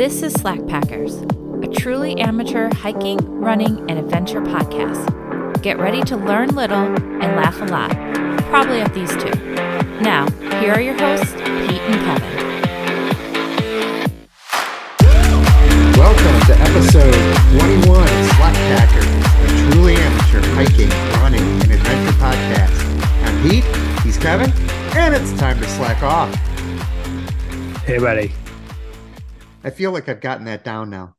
[0.00, 1.12] This is Slackpackers,
[1.62, 5.60] a truly amateur hiking, running, and adventure podcast.
[5.60, 7.90] Get ready to learn little and laugh a lot,
[8.46, 9.28] probably at these two.
[10.00, 10.26] Now,
[10.58, 12.34] here are your hosts, Pete and Kevin.
[15.98, 17.12] Welcome to episode
[17.60, 19.12] 21 of Slackpackers,
[19.44, 20.88] a truly amateur hiking,
[21.20, 22.72] running, and adventure podcast.
[23.26, 23.64] I'm Pete,
[24.02, 24.50] he's Kevin,
[24.96, 26.34] and it's time to slack off.
[27.84, 28.32] Hey, buddy.
[29.62, 31.16] I feel like I've gotten that down now.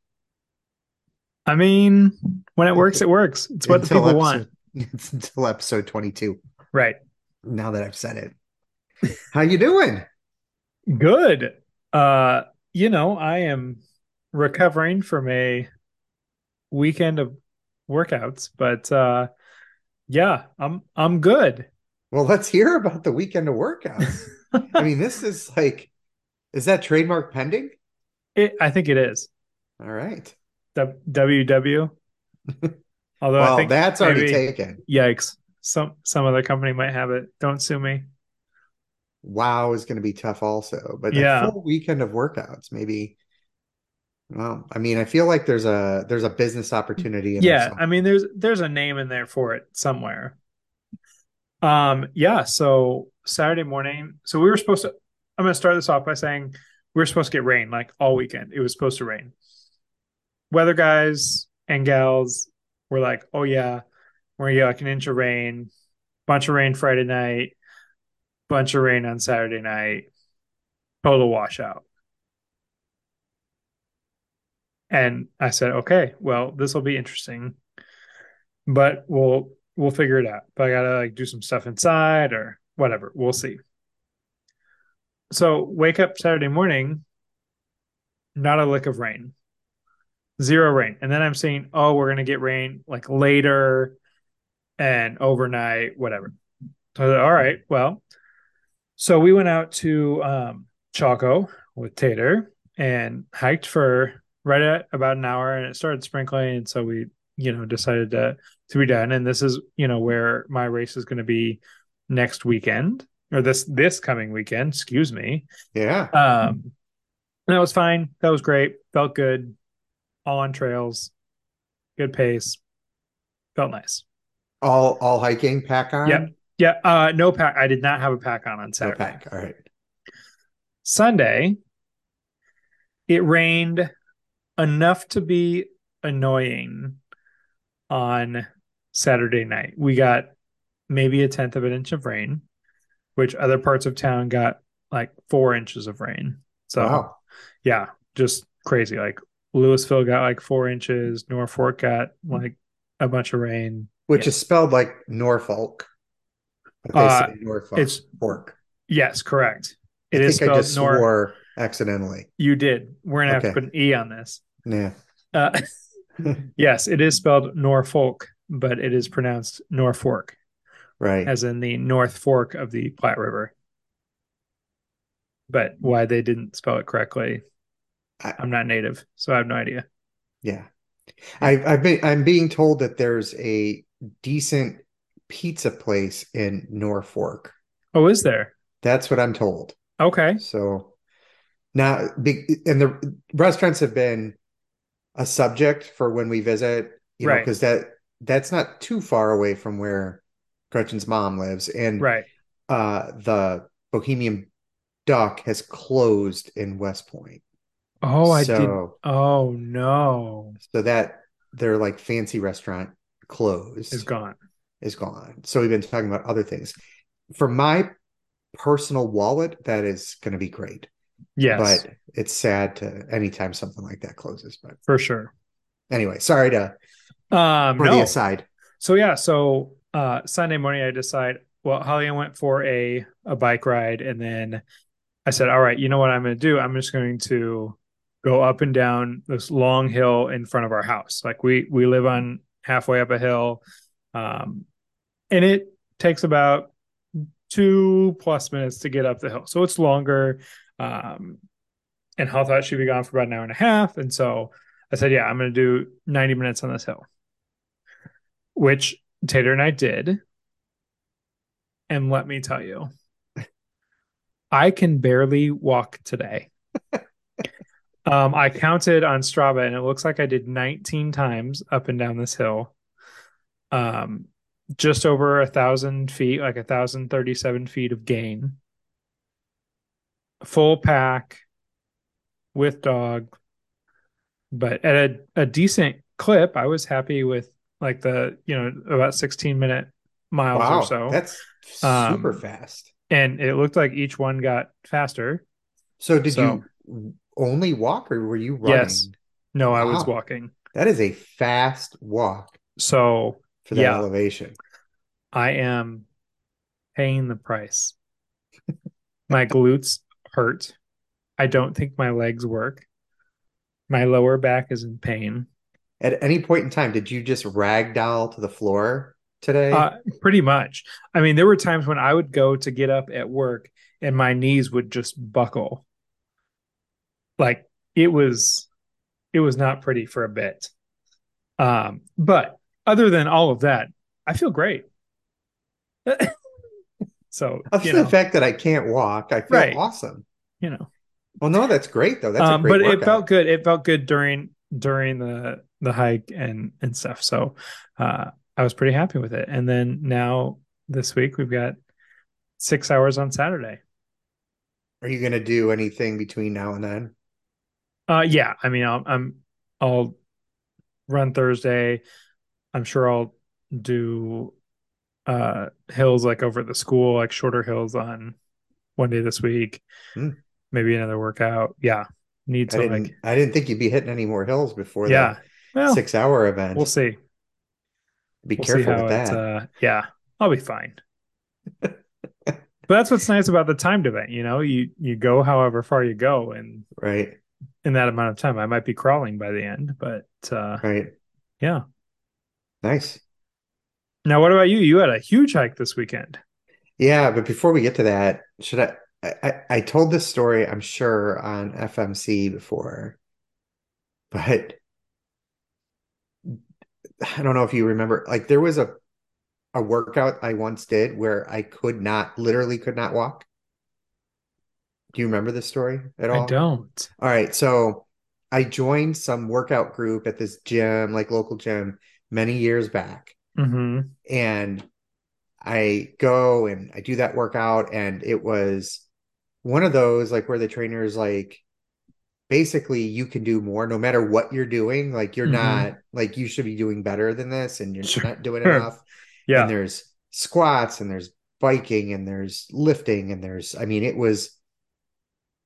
[1.46, 2.18] I mean,
[2.56, 3.50] when it works, it works.
[3.50, 4.48] It's what the Until people want.
[4.74, 6.40] It's until episode 22,
[6.72, 6.96] Right.
[7.44, 9.16] now that I've said it.
[9.34, 10.02] How you doing?
[10.98, 11.56] Good.
[11.92, 13.82] Uh, you know, I am
[14.32, 15.68] recovering from a
[16.70, 17.36] weekend of
[17.90, 19.28] workouts, but uh
[20.08, 21.68] yeah, I'm I'm good.
[22.12, 24.22] Well, let's hear about the weekend of workouts.
[24.74, 25.92] I mean, this is like,
[26.54, 27.72] is that trademark pending?
[28.36, 29.30] It, I think it is.
[29.82, 30.34] All right.
[30.76, 30.98] W-
[31.46, 31.90] WW.
[33.22, 34.82] Although I think that's already maybe- taken.
[34.90, 35.38] Yikes.
[35.62, 37.26] Some some other company might have it.
[37.40, 38.04] Don't sue me.
[39.24, 41.52] wow is going to be tough also but the Yeah.
[41.52, 43.18] full weekend of workouts maybe
[44.32, 47.86] well i mean i feel like there's a there's a business opportunity in yeah i
[47.86, 50.38] mean there's there's a name in there for it somewhere
[51.62, 54.90] um yeah so saturday morning so we were supposed to
[55.38, 56.56] i'm going to start this off by saying
[56.94, 59.34] we were supposed to get rain like all weekend it was supposed to rain
[60.52, 62.50] weather guys and gals
[62.90, 63.82] were like oh yeah
[64.38, 65.70] we're gonna get like an inch of rain
[66.28, 67.52] bunch of rain friday night
[68.50, 70.06] bunch of rain on saturday night
[71.04, 71.84] total washout
[74.92, 77.56] and I said, okay, well, this will be interesting,
[78.68, 80.44] but we'll we'll figure it out.
[80.56, 83.12] But I gotta like do some stuff inside or whatever.
[83.16, 83.58] We'll see.
[85.32, 87.06] So wake up Saturday morning,
[88.36, 89.34] not a lick of rain,
[90.42, 93.98] zero rain, and then I'm saying, oh, we're gonna get rain like later
[94.78, 96.34] and overnight, whatever.
[96.98, 98.02] So all right, well,
[98.96, 105.18] so we went out to um, Chalco with Tater and hiked for right at about
[105.18, 106.58] an hour and it started sprinkling.
[106.58, 107.06] And so we
[107.38, 108.38] you know decided to
[108.70, 109.12] to be done.
[109.12, 111.62] And this is you know where my race is going to be
[112.10, 115.46] next weekend or this this coming weekend excuse me.
[115.74, 116.08] Yeah.
[116.14, 116.72] Um
[117.48, 118.10] and that was fine.
[118.22, 118.76] That was great.
[118.94, 119.56] Felt good.
[120.26, 121.12] All on trails.
[121.98, 122.58] Good pace.
[123.56, 124.04] Felt nice.
[124.62, 126.08] All all hiking pack on?
[126.10, 126.30] Yep.
[126.58, 127.56] yeah uh no pack.
[127.58, 129.00] I did not have a pack on on Saturday.
[129.00, 129.28] no pack.
[129.32, 129.56] All right.
[130.84, 131.58] Sunday,
[133.08, 133.90] it rained
[134.58, 135.66] enough to be
[136.04, 136.98] annoying
[137.90, 138.48] on
[138.92, 139.74] Saturday night.
[139.78, 140.26] We got
[140.90, 142.42] maybe a tenth of an inch of rain,
[143.16, 144.60] which other parts of town got
[144.92, 146.38] like four inches of rain.
[146.68, 147.16] So, wow
[147.64, 148.98] yeah, just crazy.
[148.98, 149.20] Like
[149.54, 152.56] Louisville got like four inches, Norfolk got like
[153.00, 153.88] a bunch of rain.
[154.08, 154.30] which Yeah.
[154.30, 155.88] is spelled like norfolk
[156.94, 158.56] Uh, norfolk it's- fork
[158.88, 159.78] Yes, correct.
[160.14, 160.98] i It is think i spelled just Nor.
[160.98, 162.96] swore accidentally You did.
[163.04, 163.50] We're gonna have Okay.
[163.50, 164.42] to put an E on this.
[164.66, 164.94] yeah
[165.34, 165.60] Uh,
[166.58, 170.36] yes, it is spelled Norfolk, but it is pronounced Norfolk,
[171.02, 173.54] right as in the North Fork of the Platte River.
[175.50, 177.44] But why they didn't spell it correctly,
[178.24, 179.86] I- I'm not native, so I have no idea.
[180.42, 180.64] yeah
[181.42, 183.84] I, i've been i'm being told that there's a
[184.24, 184.80] decent
[185.30, 187.54] pizza place in norfolk
[187.94, 188.56] Oh, is there?
[188.82, 190.38] that's what i'm told Okay.
[190.40, 190.96] So
[191.76, 194.36] now, and the restaurants have been
[195.16, 197.46] a subject for when we visit, you know, Right.
[197.46, 197.86] because that
[198.22, 200.21] that's not too far away from where
[200.72, 202.26] Gretchen's mom lives, and Right.
[202.70, 204.48] uh, the Bohemian
[205.06, 207.42] Duck has closed in West Point.
[208.02, 208.70] Oh, I did.
[209.04, 211.22] Oh no, So that
[211.54, 212.92] their like fancy restaurant
[213.28, 214.36] closed it's gone.
[214.82, 215.42] is gone.
[215.44, 216.74] So we've been talking about other things.
[217.36, 217.90] For my
[218.54, 220.88] personal wallet, that is going to be great.
[221.36, 224.58] Yes, but it's sad to anytime something like that closes.
[224.58, 225.34] But for sure.
[225.90, 226.76] anyway, sorry to
[227.32, 227.98] Um, for no.
[227.98, 228.46] the aside.
[228.80, 233.36] So yeah, so uh Sunday morning I decide well Holly I went for a a
[233.36, 234.62] bike ride and then
[235.26, 236.60] I said, all right, you know what I'm gonna do?
[236.60, 237.78] I'm just going to
[238.24, 241.22] go up and down this long hill in front of our house.
[241.24, 243.62] Like we we live on halfway up a hill.
[244.14, 244.66] Um
[245.30, 245.68] and it
[246.00, 246.72] takes about
[247.50, 249.46] two plus minutes to get up the hill.
[249.46, 250.40] So it's longer.
[250.80, 251.38] Um
[252.18, 253.98] and Hal thought she'd be gone for about an hour and a half.
[253.98, 254.52] And so
[254.92, 257.06] I said, yeah, I'm gonna do 90 minutes on this hill
[258.54, 258.96] which
[259.28, 260.22] Tater and I did.
[261.90, 262.90] And let me tell you,
[264.52, 266.50] I can barely walk today.
[268.06, 272.00] Um, I counted on Strava and it looks like I did 19 times up and
[272.00, 272.74] down this hill.
[273.72, 274.26] Um,
[274.78, 278.58] just over a thousand feet, like a thousand thirty-seven feet of gain.
[280.44, 281.40] Full pack
[282.54, 283.38] with dog,
[284.52, 286.56] but at a, a decent clip.
[286.58, 287.51] I was happy with
[287.82, 289.88] like the, you know, about 16 minute
[290.32, 291.10] miles Wow, or so.
[291.12, 292.94] that's super Um, fast.
[293.10, 295.44] and it looked like each one got faster.
[296.00, 298.80] So did so- you only walk or were you running?
[298.80, 299.10] Yes.
[299.54, 300.52] No, I was walking.
[300.74, 303.98] That is a fast walk So for that Yeah.
[303.98, 304.54] elevation.
[305.34, 306.06] I am
[306.96, 307.94] paying the price.
[309.30, 310.00] My glutes
[310.34, 310.78] hurt.
[311.38, 312.86] I don't think my legs work.
[313.90, 315.48] My lower back is in pain.
[316.02, 319.72] At any point in time, did you just ragdoll to the floor today?
[319.72, 320.84] Uh, pretty much.
[321.14, 323.70] I mean, there were times when I would go to get up at work
[324.02, 325.86] and my knees would just buckle.
[327.38, 327.66] Like
[327.96, 328.68] it was
[329.34, 330.68] it was not pretty for a bit.
[331.60, 332.58] Um, but
[332.88, 333.90] other than all of that,
[334.26, 334.86] I feel great.
[337.30, 339.76] so, Other you know, the fact that I can't walk, I feel Right.
[339.76, 340.26] awesome.
[340.60, 340.88] you know.
[341.40, 342.32] Well, no, that's great though.
[342.32, 342.94] That's a um, but workout.
[342.94, 343.48] it felt good.
[343.48, 347.22] It felt good during during the the hike and and stuff.
[347.22, 347.56] So
[347.98, 349.50] uh, I was pretty happy with it.
[349.50, 351.74] And then now this week we've got
[352.58, 353.80] six hours on Saturday.
[355.02, 357.16] Are you going to do anything between now and then?
[358.08, 358.54] Uh, yeah.
[358.62, 359.36] I mean, I'll, I'm
[359.80, 360.16] I'll
[361.08, 362.02] run Thursday.
[362.74, 363.36] I'm sure I'll
[363.76, 364.54] do
[365.26, 368.36] uh hills like over at the school, like shorter hills on
[368.96, 369.82] one day this week.
[370.14, 370.32] Hmm.
[370.72, 371.76] Maybe another workout.
[371.82, 372.06] Yeah.
[372.48, 373.04] Need I to didn't.
[373.04, 375.34] like I didn't think you'd be hitting any more hills before yeah.
[375.34, 375.40] the
[375.74, 376.78] Well, six-hour event.
[376.78, 377.18] we'll see.
[378.46, 379.34] be we'll careful how with that.
[379.38, 380.06] uh yeah
[380.40, 380.96] i'll be fine
[381.82, 381.96] but
[382.88, 386.14] that's what's nice about the timed event you know you you go however far you
[386.14, 387.38] go and Right.
[387.86, 391.14] in that amount of time i might be crawling by the end but uh Right.
[391.62, 391.82] yeah
[392.84, 393.20] Nice.
[394.26, 396.40] now what about you you had a huge hike this weekend
[396.98, 398.80] Yeah, but before we get to that, should?
[398.80, 403.18] I, I- I told this story, I'm sure, on FMC before,
[404.32, 404.74] but
[407.38, 408.26] I don't know if you remember.
[408.28, 408.94] Like, there was a
[409.74, 413.46] a workout I once did where I could not, literally could not walk.
[415.14, 416.44] Do you remember this story at all?
[416.44, 418.06] i don't All right, so
[418.52, 424.00] I joined some workout group at this gym, like local gym, many years back mm-hmm
[424.30, 424.84] and
[425.62, 429.02] I go and I do that workout, and it was
[429.62, 431.60] one of those like where the trainer's like,
[432.52, 435.14] basically, you can do more no matter what you're doing.
[435.14, 435.54] Like, you're Mhm.
[435.54, 438.24] not like you should be doing better than this, and you're Sure.
[438.24, 439.02] not doing enough.
[439.48, 441.32] yeah And there's squats, and there's
[441.62, 444.52] biking, and there's lifting, and there's, I mean, it was,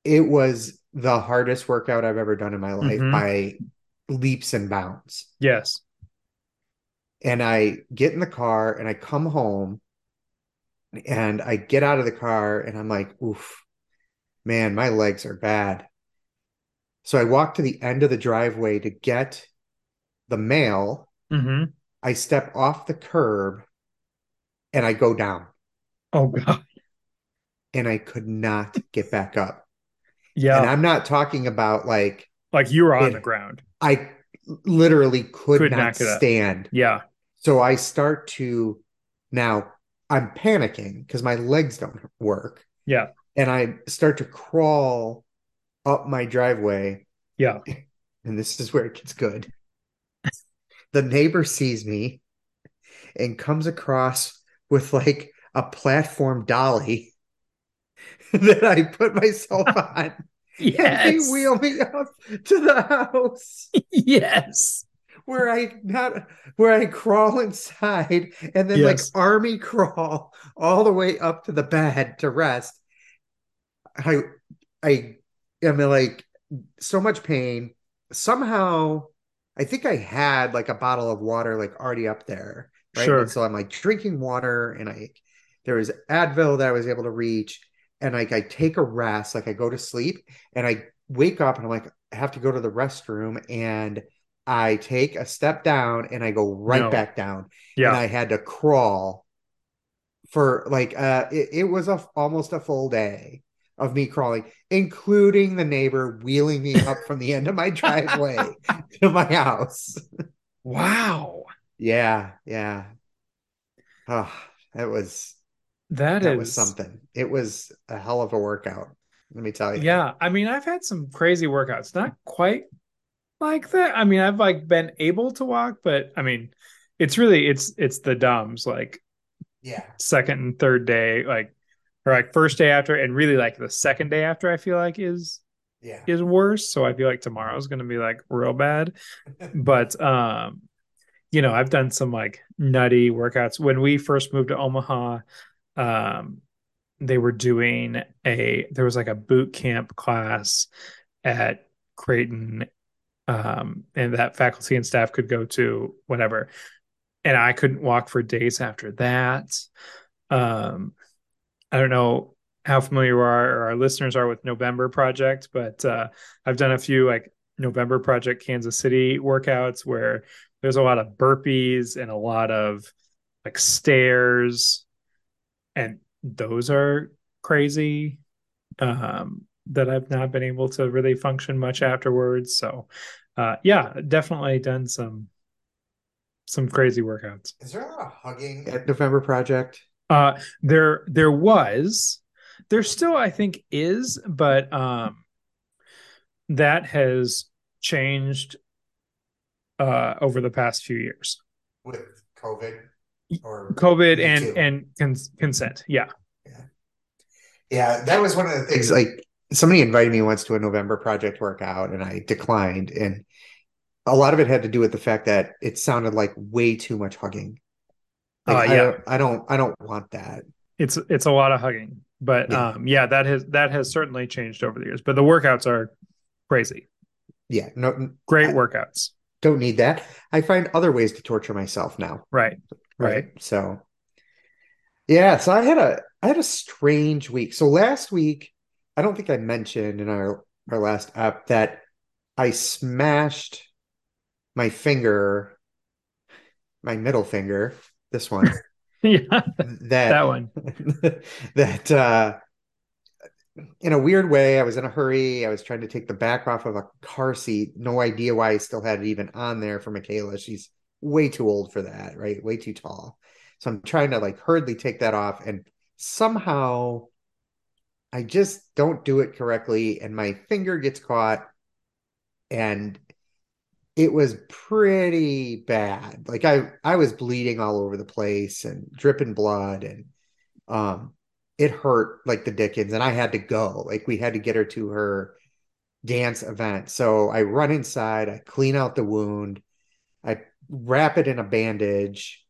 [0.06, 3.12] it was the hardest workout I've ever done in my life Mhm.
[3.12, 3.60] by
[4.08, 5.82] leaps and bounds yes
[7.24, 9.82] and I get in the car and I come home
[11.06, 13.64] and I get out of the car and I'm like, oof,
[14.46, 15.88] man, my legs are bad.
[17.06, 19.46] So I walk to the end of the driveway to get
[20.28, 21.10] the mail.
[21.32, 21.66] mm-hmm
[22.04, 23.64] I step off the curb
[24.74, 25.48] and I go down
[26.14, 26.64] oh god
[27.74, 29.66] and I could not get back up.
[30.36, 34.10] yeah And I'm not talking about like, like you were on it- the ground I
[34.66, 36.20] literally could Could not get up.
[36.20, 36.70] stand.
[36.72, 37.02] yeah
[37.38, 38.80] So I start to
[39.32, 39.74] now
[40.10, 42.64] I'm panicking because my legs don't work.
[42.86, 45.25] yeah And I start to crawl
[45.86, 47.06] up my driveway.
[47.38, 47.60] yeah
[48.26, 49.52] And this is where it gets good.
[50.94, 52.22] The neighbor sees me
[53.16, 57.14] and comes across with like a platform dolly
[58.34, 60.14] that I put myself on.
[60.78, 62.08] And they yes wheel me up
[62.46, 63.70] to the house.
[63.92, 64.86] yes
[65.26, 68.84] where I not where I crawl inside and then Yes.
[68.84, 72.80] like army crawl all the way up to the bed to rest.
[73.98, 74.22] I
[74.84, 75.18] I
[75.64, 76.24] am mean, like
[76.80, 77.74] so much pain.
[78.12, 79.06] Somehow
[79.58, 82.72] I think I had like a bottle of water like already up there.
[82.96, 83.06] Right.
[83.06, 83.22] Sure.
[83.22, 85.10] And so I'm like drinking water and I
[85.66, 87.62] there was Advil that I was able to reach
[88.02, 91.56] and like I take a rest, like I go to sleep and I wake up
[91.58, 94.04] and I'm like, I have to go to the restroom and
[94.48, 96.92] I take a step down and I go right No.
[96.92, 97.50] back down.
[97.76, 99.26] yeah And I had to crawl
[100.30, 103.44] for like uh it, it was a almost a full day
[103.78, 108.58] of me crawling, including the neighbor wheeling me up from the end of my driveway
[109.02, 109.98] to my house.
[110.64, 111.46] wow
[111.78, 112.96] Yeah, yeah.
[114.08, 114.32] Oh,
[114.74, 115.36] that was
[115.92, 117.02] that that is was something.
[117.14, 118.96] It was a hell of a workout.
[119.34, 119.84] Let me tell you.
[119.84, 122.64] Yeah, I mean, I've had some crazy workouts, not quite
[123.42, 123.98] like that.
[123.98, 126.52] I mean, I've like been able to walk, but I mean,
[127.00, 129.02] it's really it's it's the dumbs like
[129.62, 129.96] Yeah.
[130.00, 131.55] second and third day, like
[132.06, 134.52] or like first day after, and really like the second day after.
[134.52, 135.42] I feel like is
[135.82, 136.02] Yeah.
[136.08, 136.72] is worse.
[136.72, 138.94] So I feel like tomorrow's going to be like real bad.
[139.54, 140.62] But um,
[141.32, 145.20] you know, I've done some like nutty workouts when we first moved to Omaha.
[145.76, 146.42] Um,
[147.00, 150.68] they were doing a there was like a boot camp class
[151.24, 152.66] at Creighton
[153.28, 156.50] um and that faculty and staff could go to whatever
[157.24, 159.60] and I couldn't walk for days after that
[160.30, 160.94] um
[161.76, 165.84] I don't know how familiar you are or our listeners are with November Project but
[165.84, 166.08] uh
[166.46, 170.24] I've done a few like November Project Kansas City workouts where
[170.62, 172.86] there's a lot of burpees and a lot of
[173.44, 174.86] like stairs
[175.76, 178.20] and those are crazy
[178.80, 182.88] um that I've not been able to really function much afterwards so
[183.36, 185.28] uh yeah definitely done some
[186.46, 189.82] some crazy workouts Is there a lot of hugging at November Project?
[190.10, 192.20] Uh there there was
[192.70, 195.24] there still I think is but um
[196.50, 197.46] that has
[197.82, 198.56] changed
[199.80, 201.42] uh over the past few years
[201.84, 202.02] with
[202.38, 202.80] COVID
[203.44, 204.54] or covid and too.
[204.56, 206.10] and cons- consent yeah
[207.70, 208.92] yeah, that was one of the things.
[208.92, 209.08] Like
[209.52, 212.92] somebody invited me once to a November Project workout, and I declined.
[212.92, 213.26] And
[214.06, 216.76] a lot of it had to do with the fact that it sounded like way
[216.76, 217.60] too much hugging.
[218.48, 218.84] Like, Uh, I yeah.
[218.84, 220.44] don't, I don't, I don't want that.
[220.78, 222.70] it's it's a lot of hugging but Yeah.
[222.70, 225.92] um yeah that has that has certainly changed over the years but the workouts are
[226.50, 226.90] crazy
[227.50, 229.12] Yeah, no, great I- workouts
[229.42, 230.02] don't need that.
[230.32, 232.24] I find other ways to torture myself now.
[232.32, 232.58] right
[232.98, 233.82] right so
[235.08, 238.52] yeah so i had a i had a strange week so last week
[238.98, 241.82] i don't think i mentioned in our our last app that
[242.38, 243.64] i smashed
[244.56, 245.58] my finger
[246.84, 247.74] my middle finger
[248.16, 248.52] this one.
[249.04, 250.50] Yeah that that one.
[251.56, 252.38] that uh
[253.82, 255.46] in a weird way i was in a hurry.
[255.46, 257.74] I was trying to take the back off of a car seat.
[257.76, 260.40] No idea why i still had it even on there for michaela.
[260.40, 260.70] She's
[261.02, 262.44] way too old for that right?
[262.44, 263.20] Way too tall.
[263.60, 265.68] So i'm trying to like hurriedly take that off and
[265.98, 267.04] somehow
[268.12, 271.46] i just don't do it correctly and my finger gets caught
[272.50, 272.98] and
[273.96, 279.34] it was pretty bad like i i was bleeding all over the place and dripping
[279.34, 280.06] blood and
[280.68, 281.14] um
[281.58, 284.56] it hurt like the dickens and i had to go like we had to get
[284.56, 285.36] her to her
[286.04, 289.62] dance event so i run inside i clean out the wound
[290.24, 290.38] i
[290.70, 292.44] wrap it in a bandage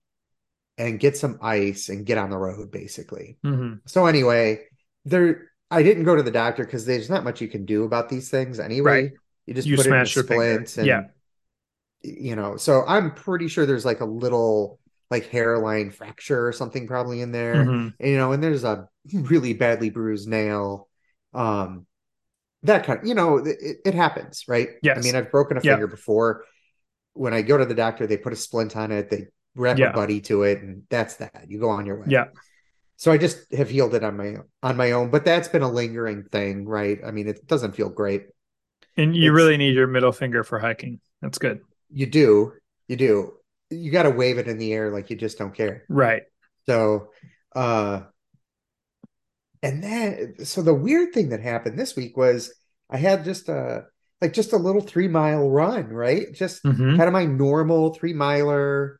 [0.78, 3.82] and get some ice and get on the road basically Mhm.
[3.86, 4.66] so anyway
[5.06, 8.10] there i didn't go to the doctor because there's not much you can do about
[8.10, 9.12] these things anyway Right.
[9.46, 10.44] you just You put it in smash your finger.
[10.44, 11.02] splints and Yeah.
[12.06, 14.80] You know so i'm pretty sure there's like a little
[15.12, 17.94] like hairline fracture or something probably in there Mhm.
[18.00, 20.88] and, you know and there's a really badly bruised nail
[21.34, 21.86] um
[22.64, 25.74] that kind of you know it, it happens right i mean i've broken a Yeah.
[25.74, 26.44] finger before
[27.14, 29.92] when i go to the doctor they put a splint on it they wrap Yeah.
[29.92, 32.26] a buddy to it and that's that you go on your way Yeah.
[32.98, 35.72] so i just have healed it on my on my own but that's been a
[35.72, 38.28] lingering thing right i mean it doesn't feel great
[38.98, 41.02] And you It's- really need your middle finger for hiking.
[41.22, 41.60] That's good.
[41.96, 42.54] You do
[42.88, 43.34] you do
[43.72, 46.24] you got to wave it in the air like you just don't care Right.
[46.68, 47.10] So,
[47.56, 48.02] uh,
[49.64, 52.54] and then, so the weird thing that happened this week was
[52.90, 53.86] I had just a,
[54.22, 56.32] like just a little three mile run, right?
[56.34, 56.98] Just Mhm.
[56.98, 59.00] kind of my normal three miler.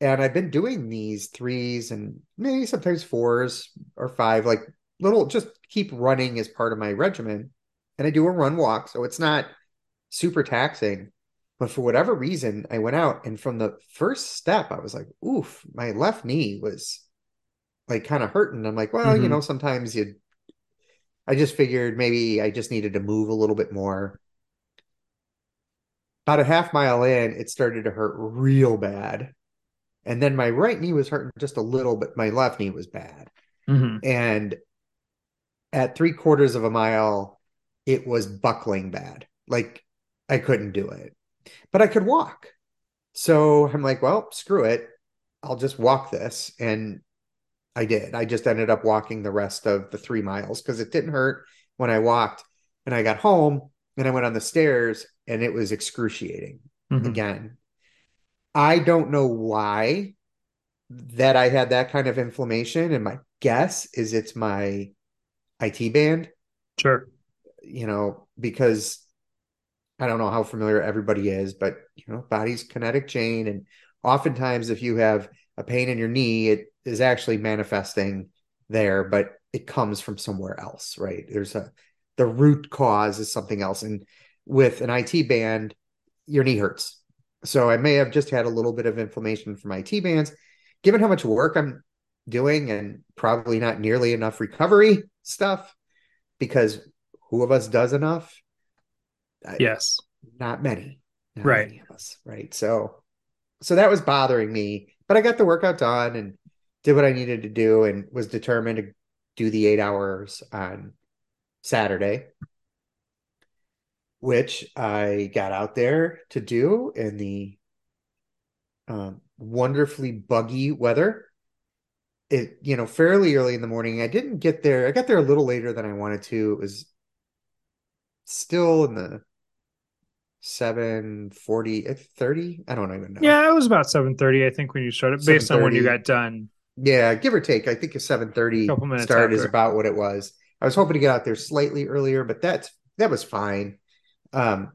[0.00, 4.60] And I've been doing these threes and maybe sometimes fours or five, like
[5.00, 7.50] little, just keep running as part of my regimen.
[7.98, 8.88] And I do a run walk.
[8.88, 9.46] So it's not
[10.10, 11.12] super taxing.
[11.58, 15.08] But for whatever reason, I went out and from the first step, I was like,
[15.26, 17.00] oof, my left knee was
[17.88, 18.66] like kind of hurting.
[18.66, 19.30] I'm like, well, you Mhm.
[19.30, 20.16] know, sometimes you,
[21.26, 24.18] I just figured maybe I just needed to move a little bit more.
[26.26, 29.32] About a half mile in, it started to hurt real bad.
[30.04, 32.86] And then my right knee was hurting just a little, but my left knee was
[32.86, 33.30] bad.
[33.68, 34.02] Mhm.
[34.02, 34.56] And
[35.72, 37.40] at three quarters of a mile,
[37.84, 39.26] it was buckling bad.
[39.48, 39.84] Like
[40.28, 41.14] I couldn't do it,
[41.72, 42.48] but I could walk.
[43.12, 44.88] So I'm like, well, screw it.
[45.42, 46.52] I'll just walk this.
[46.60, 47.00] And
[47.74, 48.14] I did.
[48.14, 51.44] I just ended up walking the rest of the three miles because it didn't hurt
[51.76, 52.42] when I walked.
[52.84, 56.60] And I got home and I went on the stairs and it was excruciating
[56.90, 57.06] Mhm.
[57.06, 57.56] again.
[58.54, 60.14] I don't know why
[60.90, 64.92] that I had that kind of inflammation, and my guess is it's my
[65.60, 66.30] IT band
[66.78, 67.08] Sure.
[67.62, 69.04] You know, because
[69.98, 73.46] I don't know how familiar everybody is, but you know, body's kinetic chain.
[73.46, 73.66] And
[74.02, 78.28] oftentimes if you have a pain in your knee, it is actually manifesting
[78.68, 81.24] there, but it comes from somewhere else, right?
[81.28, 81.72] There's a
[82.16, 83.82] the root cause is something else.
[83.82, 84.04] And
[84.46, 85.74] with an IT band,
[86.26, 87.00] your knee hurts.
[87.44, 90.32] So I may have just had a little bit of inflammation from IT bands.
[90.82, 91.82] Given how much work I'm
[92.28, 95.74] doing and probably not nearly enough recovery stuff,
[96.38, 96.80] because
[97.30, 98.34] who of us does enough?
[99.58, 99.98] Yes.
[100.38, 100.98] Not many.
[101.36, 101.68] Not right.
[101.68, 102.16] Many of us.
[102.24, 102.52] Right.
[102.52, 103.02] So
[103.62, 104.94] so that was bothering me.
[105.08, 106.34] But I got the workout done and
[106.82, 108.92] did what I needed to do and was determined to
[109.36, 110.92] do the eight hours on
[111.62, 112.26] Saturday,
[114.20, 117.58] which I got out there to do in the
[118.88, 121.24] um, wonderfully buggy weather.
[122.28, 124.02] It, you know, fairly early in the morning.
[124.02, 124.88] I didn't get there.
[124.88, 126.52] I got there a little later than I wanted to.
[126.54, 126.86] It was
[128.24, 129.22] still in the
[130.48, 133.20] 7 40 30 i don't even know.
[133.20, 135.82] Yeah it was about 7 30 i think when you started based on when you
[135.82, 136.50] got done.
[136.76, 137.66] Yeah give or take.
[137.66, 140.32] I think a 7 30 start is about what it was.
[140.60, 143.78] I was hoping to get out there slightly earlier but that's that was fine.
[144.32, 144.70] Um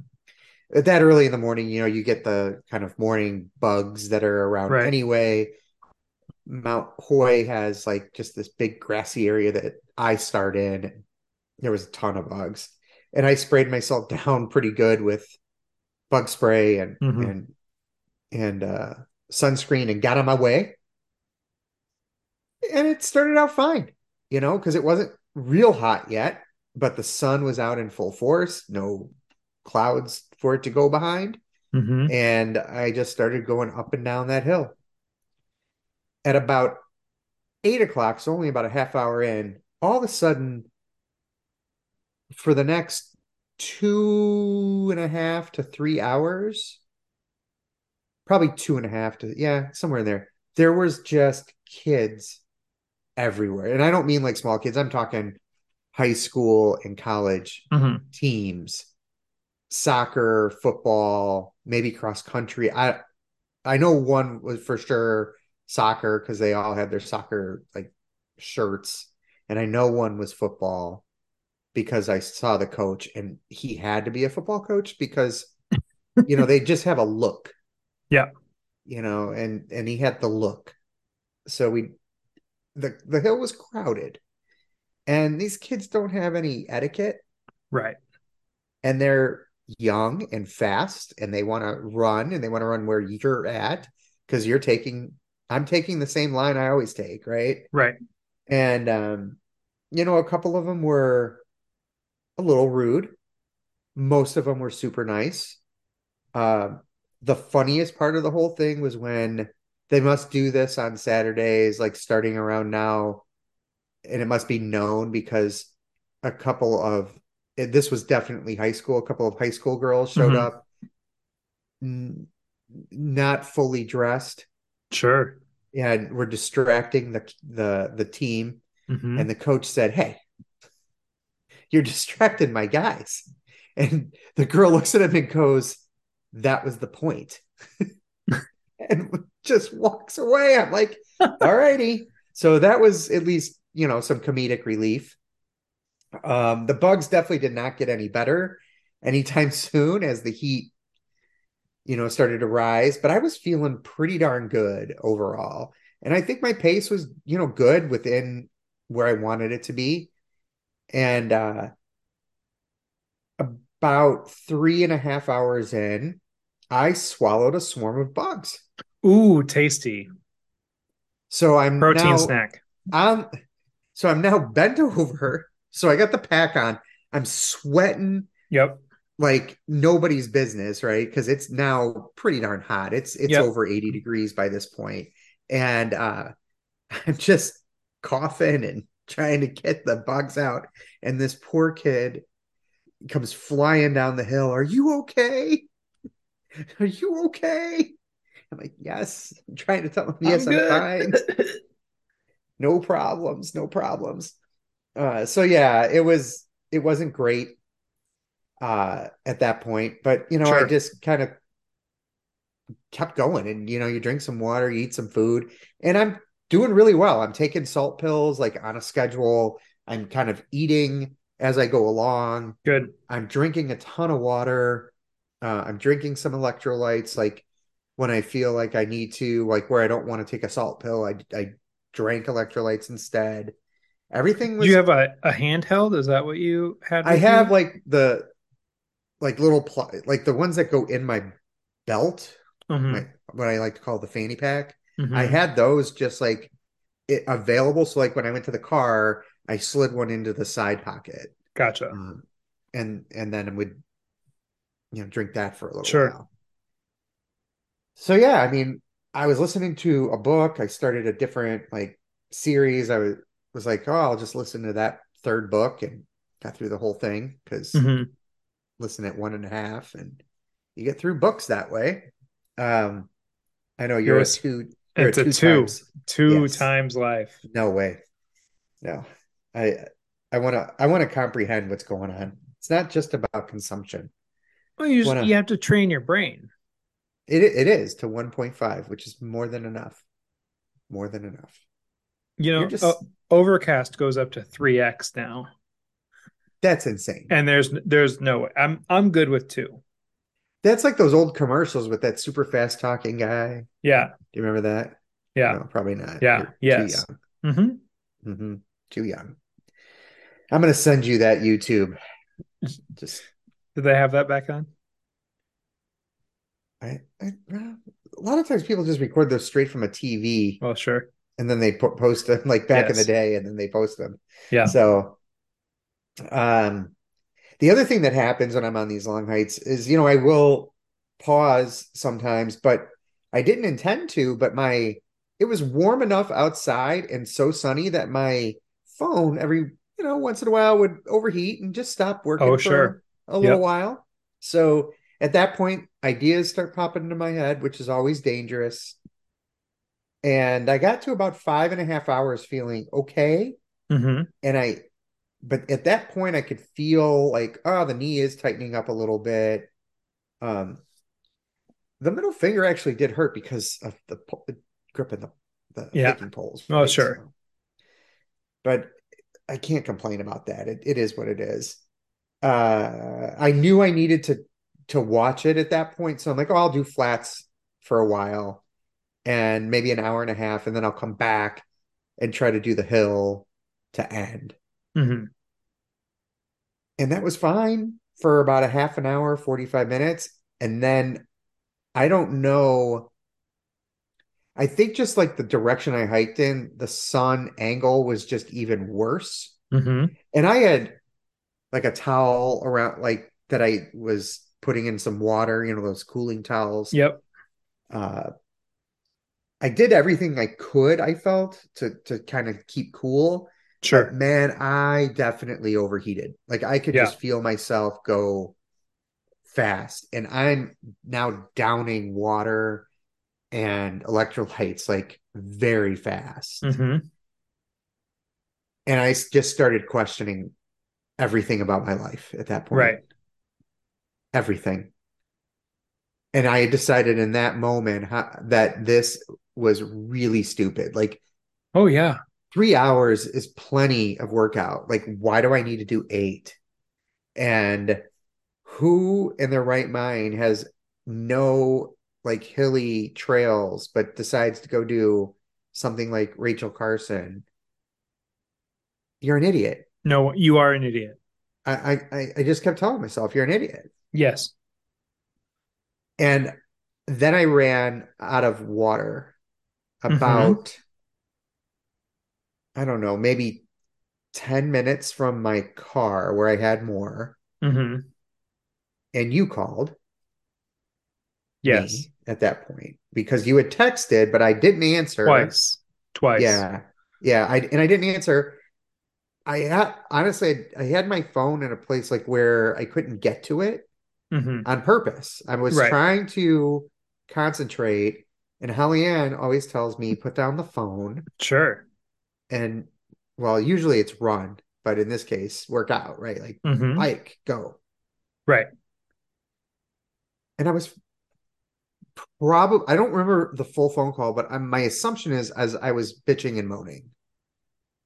[0.71, 4.25] that early in the morning you know you get the kind of morning bugs that
[4.25, 4.85] are around right.
[4.85, 5.51] anyway.
[6.45, 11.05] Mount hoy has like just this big grassy area that i start in.
[11.59, 12.67] There was a ton of bugs.
[13.13, 15.25] And i sprayed myself down pretty good with
[16.11, 17.21] bug spray and mm-hmm.
[17.21, 17.53] and
[18.31, 18.93] and uh,
[19.31, 20.75] sunscreen and got on my way.
[22.71, 23.91] And it started out fine,
[24.29, 26.43] you know, because it wasn't real hot yet,
[26.75, 29.09] but the sun was out in full force, no
[29.65, 31.39] clouds for it to go behind.
[31.75, 32.11] Mm-hmm.
[32.11, 34.73] And I just started going up and down that hill.
[36.23, 36.77] At about
[37.63, 40.65] eight o'clock, so only about a half hour in, all of a sudden,
[42.35, 43.10] for the next
[43.61, 46.79] two and a half to three hours.
[48.25, 50.29] Probably two and a half to, yeah, somewhere in there.
[50.55, 52.39] There was just kids
[53.15, 53.73] everywhere.
[53.73, 55.35] And I don't mean like small kids, I'm talking
[55.91, 57.97] high school and college mm-hmm.
[58.11, 58.85] teams,
[59.69, 62.71] soccer, football, maybe cross country.
[62.71, 62.99] I
[63.63, 65.35] I know one was for sure
[65.67, 67.93] soccer because they all had their soccer like
[68.39, 69.07] shirts.
[69.49, 71.05] And I know one was football
[71.73, 75.45] because I saw the coach and he had to be a football coach because
[76.27, 77.53] you know they just have a look.
[78.09, 78.29] Yeah.
[78.85, 80.75] You know, and and he had the look.
[81.47, 81.91] So we
[82.75, 84.19] the the hill was crowded.
[85.07, 87.17] And these kids don't have any etiquette.
[87.71, 87.95] Right.
[88.83, 89.47] And they're
[89.79, 93.47] young and fast and they want to run and they want to run where you're
[93.47, 93.87] at
[94.27, 95.13] because you're taking
[95.49, 97.63] I'm taking the same line I always take, right?
[97.71, 97.95] Right.
[98.47, 99.37] And um
[99.91, 101.40] you know a couple of them were
[102.37, 103.09] a little rude.
[103.95, 105.57] Most of them were super nice.
[106.33, 106.77] Uh,
[107.21, 109.49] the funniest part of the whole thing was when
[109.89, 113.23] they must do this on Saturdays, like starting around now,
[114.09, 115.65] and it must be known because
[116.23, 117.11] a couple of
[117.57, 118.97] this was definitely high school.
[118.97, 120.37] A couple of high school girls showed mm-hmm.
[120.37, 120.65] up,
[121.83, 122.27] n-
[122.89, 124.47] not fully dressed.
[124.91, 125.39] Sure.
[125.75, 129.19] And we're distracting the the the team, mm-hmm.
[129.19, 130.17] and the coach said, "Hey,
[131.71, 133.23] you're distracted my guys.
[133.75, 135.77] And the girl looks at him and goes,
[136.33, 137.39] That was the point.
[138.89, 139.09] and
[139.43, 140.57] just walks away.
[140.57, 142.07] I'm like, All righty.
[142.33, 145.17] So that was at least, you know, some comedic relief.
[146.23, 148.59] Um, the bugs definitely did not get any better
[149.03, 150.71] anytime soon as the heat,
[151.85, 152.97] you know, started to rise.
[152.97, 155.73] But I was feeling pretty darn good overall.
[156.01, 158.49] And I think my pace was, you know, good within
[158.87, 160.10] where I wanted it to be
[160.93, 161.69] and uh,
[163.81, 166.19] about three and a half hours in,
[166.69, 168.59] I swallowed a swarm of bugs.
[169.05, 170.09] Ooh, tasty.
[171.29, 172.61] So I'm protein now, snack.
[172.91, 173.25] I'm
[173.93, 175.49] so I'm now bent over.
[175.71, 176.79] So I got the pack on.
[177.11, 178.27] I'm sweating.
[178.49, 178.79] Yep.
[179.17, 181.07] Like nobody's business, right?
[181.07, 182.93] Because it's now pretty darn hot.
[182.93, 183.43] It's it's yep.
[183.43, 185.09] over 80 degrees by this point.
[185.49, 186.29] And uh
[187.07, 187.53] I'm just
[188.01, 190.67] coughing and trying to get the bugs out.
[191.01, 192.23] And this poor kid
[193.09, 194.49] comes flying down the hill.
[194.49, 195.63] Are you okay?
[196.79, 197.91] Are you okay?
[198.51, 199.33] I'm like, yes.
[199.47, 201.13] I'm trying to tell him, yes, I'm, I'm fine.
[202.59, 204.33] no problems, no problems.
[204.95, 207.49] Uh, so yeah, it was it wasn't great
[208.61, 210.65] uh at that point, but you know, sure.
[210.65, 211.29] I just kind of
[212.91, 216.19] kept going and you know, you drink some water, you eat some food, and I'm
[216.51, 217.21] doing really well.
[217.21, 219.59] I'm taking salt pills like on a schedule.
[219.87, 222.57] I'm kind of eating as I go along.
[222.65, 222.93] Good.
[223.09, 224.93] I'm drinking a ton of water.
[225.41, 227.17] Uh, I'm drinking some electrolytes.
[227.17, 227.45] Like
[227.97, 230.49] when I feel like I need to, like where I don't want to take a
[230.49, 231.53] salt pill, I I
[231.93, 233.53] drank electrolytes instead.
[234.11, 234.67] Everything was.
[234.67, 235.97] Do you have a, a handheld?
[235.97, 237.05] Is that what you had?
[237.07, 237.53] I have you?
[237.53, 238.29] like the
[239.21, 241.23] like little pl- like the ones that go in my
[241.87, 242.37] belt,
[242.69, 244.77] Mhm, my, what I like to call the fanny pack.
[245.01, 245.15] Mhm.
[245.15, 246.51] I had those just like
[247.07, 247.85] it, available.
[247.85, 251.35] So like when I went to the car, I slid one into the side pocket,
[251.55, 251.91] Gotcha.
[251.91, 252.23] um,
[252.73, 253.81] and and then would
[254.91, 256.09] you know drink that for a little Sure.
[256.09, 256.31] while.
[257.95, 258.81] So yeah, I mean,
[259.13, 260.59] I was listening to a book.
[260.59, 261.99] I started a different like
[262.31, 262.89] series.
[262.89, 263.15] I was
[263.53, 266.03] was like, oh, I'll just listen to that third book and
[266.41, 268.09] got through the whole thing because Mhm.
[268.79, 270.23] listen at one and a half and
[270.75, 272.13] you get through books that way.
[272.57, 273.09] Um,
[273.77, 274.71] I know you're Yours- a two.
[274.95, 275.61] It's a two.
[275.61, 276.57] times- Two Yes.
[276.57, 277.37] times life.
[277.53, 277.99] No way.
[278.81, 279.05] No.
[279.53, 279.85] I
[280.31, 282.37] I want to I want to comprehend what's going on.
[282.57, 284.09] It's not just about consumption.
[284.77, 286.49] Well, you just, Wanna- you have to train your brain.
[287.27, 290.03] It it is to 1.5, which is more than enough.
[290.89, 291.57] More than enough.
[292.37, 292.99] You know, just O-
[293.29, 295.47] Overcast goes up to three x now,
[296.61, 297.27] that's insane.
[297.29, 298.49] and there's there's no way.
[298.57, 299.83] I'm I'm good with two.
[300.63, 303.65] That's like those old commercials with that super fast talking guy.
[303.81, 304.99] Yeah, Do you remember that?
[305.35, 305.53] yeah.
[305.53, 306.21] No, probably not.
[306.21, 307.05] Yeah, You're yes.
[307.05, 307.55] Too young.
[307.55, 308.55] hmm hmm
[308.89, 309.35] Too young.
[310.51, 311.97] I'm gonna send you that YouTube.
[312.95, 313.23] Just
[313.75, 314.67] Did they have that back on?
[316.81, 320.75] I, I a lot of times people just record those straight from a TV Well,
[320.75, 321.09] sure.
[321.37, 324.19] and then they post them like back in the day and then they post them.
[324.51, 324.65] Yeah.
[324.65, 325.17] So,
[326.31, 326.95] um,
[327.61, 330.17] the other thing that happens when I'm on these long hikes is, you know, I
[330.17, 330.75] will
[331.21, 332.89] pause sometimes, but
[333.33, 334.97] I didn't intend to, but my,
[335.39, 338.55] it was warm enough outside and so sunny that my
[338.99, 339.59] phone every,
[339.99, 343.03] you know, once in a while would overheat and just stop working Oh, for sure.
[343.29, 343.61] a little Yep.
[343.61, 344.07] while.
[344.41, 348.97] So at that point, ideas start popping into my head, which is always dangerous.
[350.23, 353.55] And I got to about five and a half hours feeling okay
[353.89, 354.83] hmm and I,
[355.43, 358.93] but at that point, I could feel like, oh, the knee is tightening up a
[358.93, 359.69] little bit.
[360.41, 360.79] Um,
[361.99, 364.57] the middle finger actually did hurt because of the, po- the
[364.93, 365.31] grip in the
[365.73, 366.11] the Yeah.
[366.11, 366.63] hiking poles.
[366.69, 367.15] Oh, sure.
[367.15, 367.33] So-
[368.63, 368.89] but
[369.47, 370.67] I can't complain about that.
[370.67, 371.77] It it is what it is.
[372.43, 374.43] Uh, I knew I needed to
[374.89, 377.47] to watch it at that point, so I'm like, oh, I'll do flats
[377.81, 378.63] for a while,
[379.25, 381.63] and maybe an hour and a half, and then I'll come back
[382.19, 383.47] and try to do the hill
[383.93, 384.55] to end.
[384.95, 385.23] Hmm
[386.99, 390.29] And that was fine for about a half an hour, 45 minutes.
[390.59, 391.25] And then
[391.95, 393.11] I don't know.
[394.55, 398.87] I think just like the direction I hiked in, the sun angle was just even
[398.87, 399.55] worse.
[399.71, 400.93] hmm And I had
[401.71, 406.03] like a towel around, like that I was putting in some water, you know, those
[406.03, 406.93] cooling towels.
[406.93, 407.21] Yep.
[407.91, 408.31] Uh,
[409.61, 413.49] I did everything I could, I felt, to to kind of keep cool.
[413.89, 414.11] But Sure.
[414.13, 416.35] man, I definitely overheated.
[416.47, 417.01] Like I could Yeah.
[417.01, 418.55] just feel myself go
[419.45, 420.07] fast.
[420.13, 422.87] And I'm now downing water
[423.51, 426.63] and electrolytes like very fast.
[426.63, 427.11] hmm
[428.87, 430.51] And I just started questioning
[431.19, 432.77] everything about my life at that point.
[432.77, 433.03] Right.
[434.33, 434.91] Everything.
[436.33, 439.21] And I decided in that moment how, that this
[439.55, 440.95] was really stupid.
[440.95, 441.21] Like
[441.73, 442.19] Oh yeah.
[442.53, 444.89] Three hours is plenty of workout.
[444.89, 446.57] Like, why do I need to do eight?
[447.35, 448.01] And
[448.63, 450.67] who in their right mind has
[451.05, 455.35] no like hilly trails, but decides to go do
[455.71, 457.43] something like Rachel Carson?
[459.19, 459.89] You're an idiot.
[460.03, 461.19] No, you are an idiot.
[461.65, 463.91] I I I- just kept telling myself you're an idiot.
[464.11, 464.53] Yes.
[466.17, 466.53] And
[467.07, 469.35] then I ran out of water
[470.03, 470.15] Mhm.
[470.15, 470.77] about,
[472.75, 473.63] I don't know, maybe
[474.33, 477.37] 10 minutes from my car where I had more.
[477.61, 478.11] hmm
[479.13, 479.95] And you called
[481.63, 482.07] Yes.
[482.27, 485.25] at that point because you had texted, but I didn't answer.
[485.25, 485.77] Twice.
[486.13, 486.41] Twice.
[486.41, 486.81] Yeah.
[487.21, 487.45] Yeah.
[487.47, 488.55] I and I didn't answer.
[489.45, 493.43] I had honestly I had my phone in a place like where I couldn't get
[493.45, 493.87] to it.
[494.31, 495.41] hmm on purpose.
[495.47, 495.89] I was Right.
[495.89, 496.89] trying to
[497.29, 498.27] concentrate,
[498.61, 501.87] and Hellianne always tells me put down the phone Sure.
[502.51, 502.87] And
[503.37, 506.39] well, usually it's run, but in this case, work out, right?
[506.39, 507.77] Like hmm hike, go.
[508.45, 508.67] Right.
[510.59, 510.93] And I was
[512.39, 515.91] probably I don't remember the full phone call, but i my assumption is as I
[515.91, 517.09] was bitching and moaning.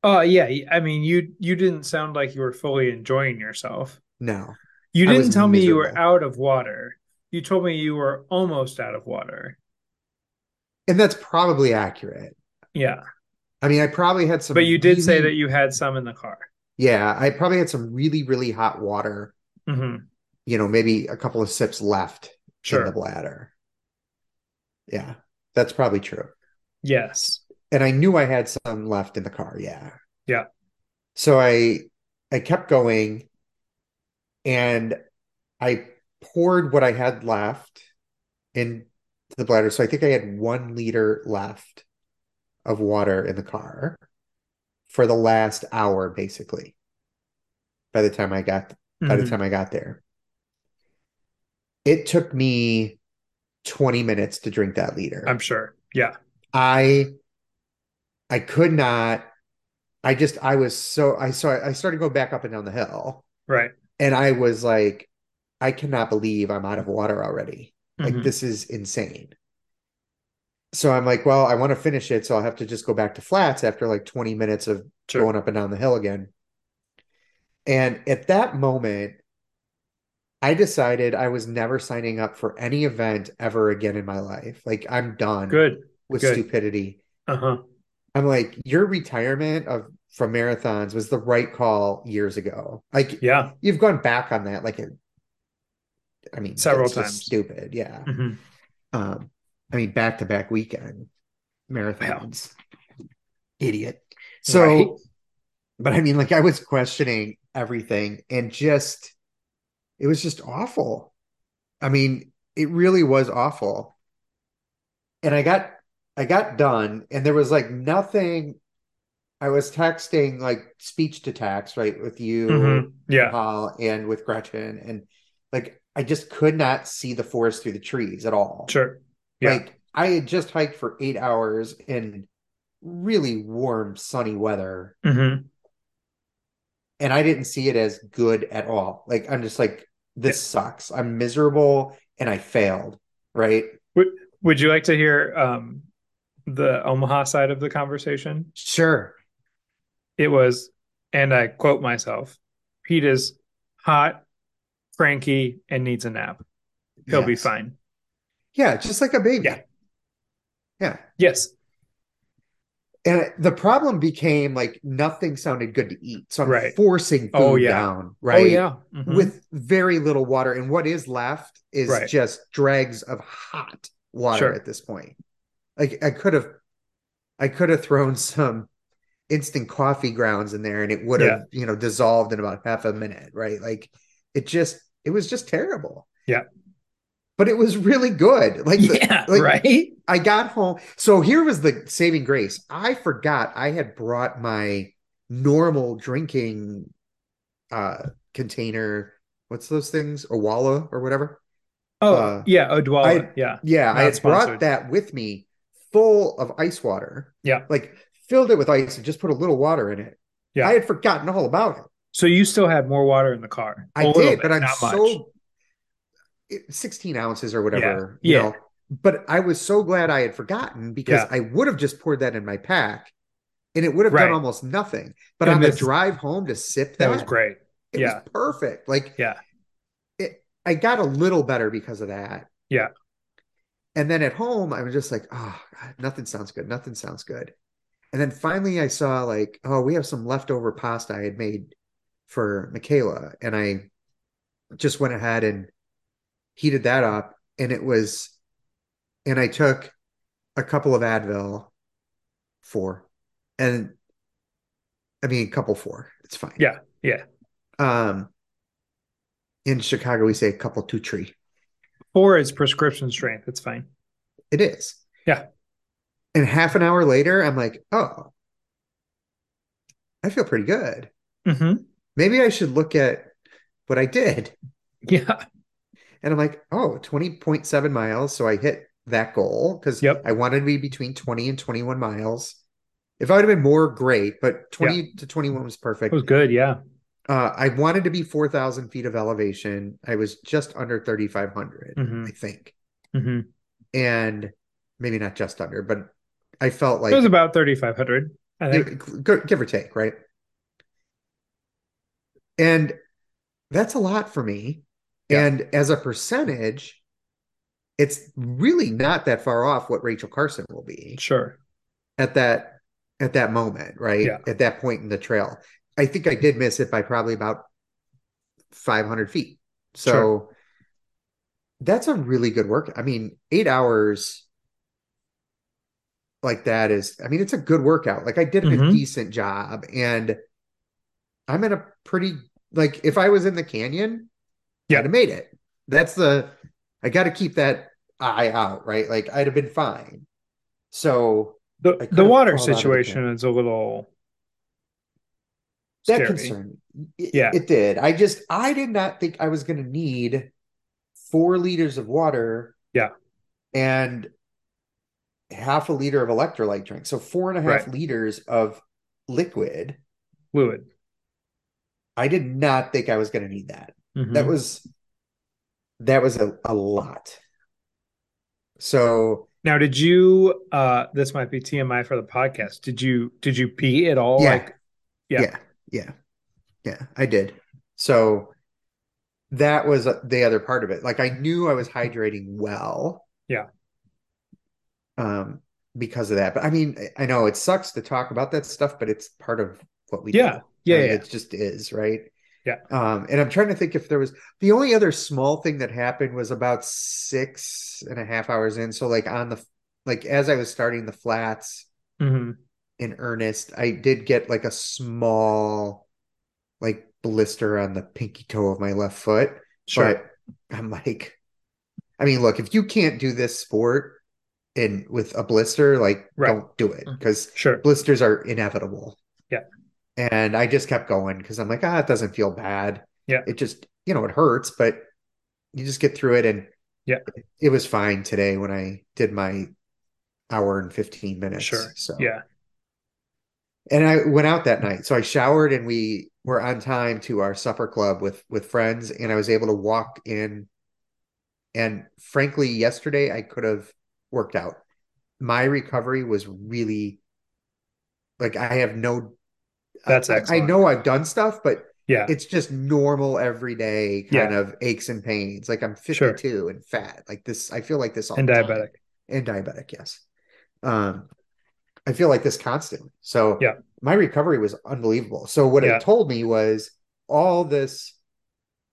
[0.03, 3.99] Oh yeah, I mean you you didn't sound like you were fully enjoying yourself.
[4.19, 4.55] No.
[4.93, 6.97] You didn't tell me you were out of water.
[7.31, 9.57] You told me you were almost out of water.
[10.87, 12.37] And that's probably accurate.
[12.73, 13.01] Yeah.
[13.65, 16.03] I mean, I probably had some But you did say that you had some in
[16.03, 16.37] the car.
[16.77, 19.33] Yeah, I probably had some really, really hot water,
[19.67, 19.95] hmm
[20.45, 22.29] you know, maybe a couple of sips left
[22.71, 23.51] in the bladder.
[24.85, 25.15] Yeah,
[25.55, 26.29] that's probably true.
[26.83, 27.39] Yes.
[27.71, 29.57] And I knew I had some left in the car.
[29.59, 29.93] Yeah.
[30.27, 30.43] Yeah.
[31.15, 31.79] So I
[32.31, 33.27] I kept going
[34.45, 34.99] and
[35.59, 35.85] I
[36.21, 37.81] poured what I had left
[38.53, 38.85] into
[39.37, 39.71] the bladder.
[39.71, 41.84] So I think I had one liter left
[42.65, 43.95] of water in the car
[44.89, 46.75] for the last hour, basically.
[47.93, 49.29] By the time I got by the Mhm.
[49.29, 50.01] time I got there.
[51.83, 52.99] It took me
[53.65, 55.23] 20 minutes to drink that liter.
[55.27, 55.75] I'm sure.
[55.93, 56.15] Yeah.
[56.53, 57.13] I
[58.29, 59.25] I could not
[60.03, 62.71] I just I was so I saw I started going back up and down the
[62.71, 63.71] hill Right.
[63.99, 65.09] and I was like
[65.61, 67.73] I cannot believe I'm out of water already.
[67.97, 68.23] Like Mhm.
[68.23, 69.29] this is insane.
[70.75, 72.93] So I'm like, well, I want to finish it, so I'll have to just go
[72.93, 75.23] back to flats after like 20 minutes of Sure.
[75.23, 76.29] going up and down the hill again.
[77.67, 79.15] And at that moment,
[80.41, 84.61] I decided I was never signing up for any event ever again in my life.
[84.65, 85.83] Like I'm done Good.
[86.07, 86.37] with good.
[86.37, 87.01] stupidity.
[87.27, 87.57] Uh-huh.
[88.13, 92.83] I'm like, your retirement of from marathons was the right call years ago.
[92.93, 93.51] Like Yeah.
[93.61, 94.79] you've gone back on that like
[96.33, 97.23] I mean, Several times.
[97.23, 97.73] stupid.
[97.73, 98.03] Yeah.
[98.05, 98.33] hmm
[98.93, 99.29] Um,
[99.71, 101.07] I mean, back to back weekend
[101.71, 102.53] marathons.
[103.59, 104.01] Idiot.
[104.43, 104.87] So, Right.
[105.79, 109.13] but I mean, like, I was questioning everything and just,
[109.97, 111.13] it was just awful.
[111.81, 113.97] I mean, it really was awful.
[115.23, 115.71] And I got,
[116.15, 118.55] I got done, and there was like nothing.
[119.41, 122.91] I was texting like speech to text, right, with you, Mhm.
[123.09, 123.31] Yeah.
[123.31, 125.07] Paul, and with Gretchen, and
[125.51, 128.67] like I just could not see the forest through the trees at all.
[128.69, 128.99] Sure.
[129.39, 129.53] Yeah.
[129.53, 132.27] Like I had just hiked for eight hours in
[132.81, 135.35] really warm, sunny weather, hmm
[136.99, 139.03] and I didn't see it as good at all.
[139.07, 140.91] Like I'm just like, this sucks.
[140.91, 142.97] I'm miserable, and I failed.
[143.33, 143.65] Right?
[143.95, 144.07] Would
[144.43, 145.81] Would you like to hear um,
[146.45, 148.51] the Omaha side of the conversation?
[148.53, 149.13] Sure.
[150.17, 150.69] It was,
[151.11, 152.37] and I quote myself:
[152.83, 153.37] "Pete is
[153.81, 154.23] hot,
[154.95, 156.41] cranky, and needs a nap.
[157.07, 157.77] He'll be fine."
[158.55, 159.45] Yeah, just like a baby.
[159.45, 159.59] Yeah.
[160.79, 160.97] Yeah.
[161.17, 161.49] Yes.
[163.05, 166.33] And the problem became like nothing sounded good to eat.
[166.33, 166.75] So I'm Right.
[166.75, 167.69] forcing food Oh, yeah.
[167.69, 168.41] down, right?
[168.41, 168.73] Oh yeah.
[168.93, 169.15] Mhm.
[169.15, 170.53] With very little water.
[170.53, 172.07] And what is left is Right.
[172.09, 174.53] just dregs of hot water Sure.
[174.53, 175.15] at this point.
[175.77, 176.47] Like I could have
[177.37, 178.69] I could have thrown some
[179.29, 182.85] instant coffee grounds in there and it would have, you know, dissolved in about half
[182.85, 183.61] a minute, right?
[183.61, 183.89] Like
[184.33, 186.07] it just it was just terrible.
[186.25, 186.43] Yeah.
[187.37, 188.65] But it was really good.
[188.65, 189.87] Like the- like, right.
[190.07, 190.79] I got home.
[190.97, 192.63] So here was the saving grace.
[192.69, 194.91] I forgot I had brought my
[195.29, 196.93] normal drinking
[197.71, 199.13] uh container.
[199.47, 200.25] What's those things?
[200.27, 201.41] Owala or whatever.
[202.01, 202.69] Oh uh, yeah.
[202.69, 203.05] Odwalla.
[203.05, 203.59] I- yeah.
[203.63, 205.47] Yeah, Not I had brought that with me
[205.91, 207.33] full of ice water.
[207.43, 207.63] Yeah.
[207.69, 207.95] Like
[208.29, 210.17] filled it with ice and just put a little water in it.
[210.53, 210.67] Yeah.
[210.67, 211.83] I had forgotten all about it.
[212.11, 213.89] So you still had more water in the car.
[213.95, 215.17] I did, bit, but I'm not much.
[216.51, 218.37] So it- 16 ounces or whatever, Yeah.
[218.37, 218.55] you know.
[218.89, 221.27] But I was so glad I had forgotten because Yeah.
[221.31, 223.11] I would have just poured that in my pack
[223.73, 224.25] and it would have Right.
[224.25, 225.13] done almost nothing.
[225.39, 227.57] But And on the drive home to sip that that, was great.
[227.91, 228.15] It Yeah.
[228.19, 228.87] was perfect.
[228.87, 229.39] Like Yeah.
[230.19, 232.47] it, I got a little better because of that.
[232.69, 232.89] Yeah.
[233.95, 236.67] And then at home, I was just like, oh, God, nothing sounds good.
[236.67, 237.53] Nothing sounds good.
[238.11, 241.75] And then finally, I saw like, oh, we have some leftover pasta I had made
[242.27, 243.33] for Michaela.
[243.41, 243.89] And I
[244.75, 245.69] just went ahead and
[246.55, 247.35] heated that up.
[247.59, 248.29] And it was,
[249.25, 249.91] and I took
[250.57, 251.67] a couple of Advil,
[252.61, 253.05] four,
[253.59, 253.93] and
[255.23, 256.11] I mean, a couple four.
[256.23, 256.53] It's fine.
[256.57, 256.79] Yeah.
[257.01, 257.23] Yeah.
[257.79, 258.29] Um,
[259.65, 261.33] in Chicago, we say a couple two tree.
[262.13, 263.47] Four is prescription strength.
[263.47, 263.87] It's fine.
[264.51, 264.95] It is.
[265.25, 265.47] Yeah.
[266.33, 268.31] And half an hour later, I'm like, oh,
[270.23, 271.09] I feel pretty good.
[271.45, 271.73] hmm
[272.17, 273.25] Maybe I should look at
[273.87, 274.51] what I did.
[275.07, 275.45] Yeah.
[276.23, 278.35] And I'm like, oh, 20.7 miles.
[278.35, 280.23] So I hit that goal because Yep.
[280.25, 282.55] I wanted to be between 20 and 21 miles.
[283.19, 286.11] If I would have been more, great, but 20 to 21 was perfect.
[286.11, 286.51] It was good.
[286.51, 286.77] Yeah.
[287.27, 289.97] Uh, I wanted to be 4,000 feet of elevation.
[290.05, 292.27] I was just under 3,500, Mhm.
[292.27, 292.73] I think.
[293.13, 293.39] hmm
[293.93, 294.51] And
[294.99, 296.09] maybe not just under, but
[296.61, 298.31] I felt like it was about 3,500.
[298.59, 300.13] I think give, give or take, right?
[302.57, 302.93] And
[303.71, 304.83] that's a lot for me.
[305.29, 305.45] Yeah.
[305.45, 307.01] And as a percentage,
[307.97, 311.57] it's really not that far off what Rachel Carson will be sure.
[312.17, 312.73] at that
[313.19, 314.25] at that moment, right?
[314.25, 314.37] Yeah.
[314.45, 315.57] At that point in the trail.
[315.97, 317.63] I think I did miss it by probably about
[318.73, 319.57] 500 feet.
[319.93, 320.49] So Sure.
[321.79, 322.91] that's a really good work.
[322.97, 324.45] I mean, eight hours
[326.43, 328.25] like that is, I mean, it's a good workout.
[328.25, 328.91] Like I did a Mhm.
[328.91, 330.37] decent job and
[331.47, 332.33] I'm in a pretty,
[332.73, 334.29] like if I was in the canyon,
[334.89, 334.99] Yeah.
[334.99, 335.49] I'd have made it.
[335.87, 336.49] That's the,
[337.03, 339.09] I got to keep that eye out, right?
[339.09, 340.25] Like I'd have been fine.
[340.91, 344.09] So The the water situation is a little
[346.07, 346.27] that scary.
[346.27, 346.77] concerned
[347.17, 347.49] it, Yeah.
[347.53, 350.51] it did i just i did not think i was going to need
[351.31, 353.09] four liters of water Yeah.
[353.73, 354.29] and
[355.49, 357.95] half a liter of electrolyte drink so four and a half Right.
[357.95, 358.79] liters of
[359.27, 359.97] liquid
[360.51, 360.85] fluid.
[362.15, 364.33] i did not think i was going to need that Mhm.
[364.33, 364.87] that was
[366.01, 367.37] that was a, a lot
[368.79, 372.81] so Now, did you uh this might be TMI for the podcast.
[372.81, 374.41] Did you did you pee at all?
[374.41, 374.49] Yeah.
[374.51, 374.75] Like
[375.29, 375.41] Yeah.
[375.41, 375.55] yeah
[375.91, 376.11] yeah
[376.83, 377.53] yeah i did
[377.95, 378.51] so
[379.51, 383.25] that was uh, the other part of it like i knew i was hydrating well
[383.47, 383.67] Yeah.
[385.17, 385.61] um
[385.97, 388.65] because of that but i mean i I know it sucks to talk about that
[388.65, 390.57] stuff but it's part of what we Yeah.
[390.57, 391.05] do Yeah, right?
[391.05, 391.13] yeah.
[391.15, 392.21] it just is right
[392.65, 392.77] Yeah.
[392.91, 395.91] um and i'm trying to think if there was the only other small thing that
[395.91, 399.63] happened was about six and a half hours in so like on the
[400.05, 401.85] like as i was starting the flats
[402.19, 402.65] hmm
[402.99, 403.71] in earnest.
[403.77, 406.07] I did get like a small
[406.81, 409.51] like blister on the pinky toe of my left foot.
[409.87, 410.05] Sure.
[410.05, 410.25] But
[410.71, 411.39] I'm like,
[412.19, 414.15] I mean, look, if you can't do this sport
[414.75, 416.55] and with a blister, like Right.
[416.57, 417.77] don't do it because Sure.
[417.77, 419.17] blisters are inevitable.
[419.49, 419.61] Yeah.
[420.17, 423.03] And I just kept going because I'm like, ah, it doesn't feel bad.
[423.27, 423.41] Yeah.
[423.47, 424.99] It just, you know, it hurts, but
[425.73, 426.45] you just get through it.
[426.45, 426.67] And
[427.05, 427.19] Yeah.
[427.59, 429.67] it was fine today when I did my
[430.49, 431.65] hour and 15 minutes.
[431.65, 431.91] Sure.
[431.95, 432.43] So Yeah.
[433.91, 435.05] and I went out that night.
[435.05, 439.11] So I showered and we were on time to our supper club with with friends
[439.11, 440.67] and I was able to walk in
[441.73, 443.91] and frankly yesterday I could have
[444.31, 444.75] worked out.
[445.39, 447.19] My recovery was really
[448.39, 449.33] like I have no
[450.07, 452.25] That's I- I, know I've done stuff but Yeah.
[452.29, 455.67] it's just normal everyday kind of aches and pains.
[455.69, 456.29] Like I'm Sure.
[456.33, 457.23] 52 and fat.
[457.27, 458.89] Like this I feel like this all And the time diabetic.
[459.29, 460.19] and diabetic yes
[460.83, 461.29] um
[462.05, 463.75] i feel like this constantly so Yeah.
[464.01, 465.95] my recovery was unbelievable so what Yeah.
[465.95, 466.91] it told me was
[467.27, 468.13] all this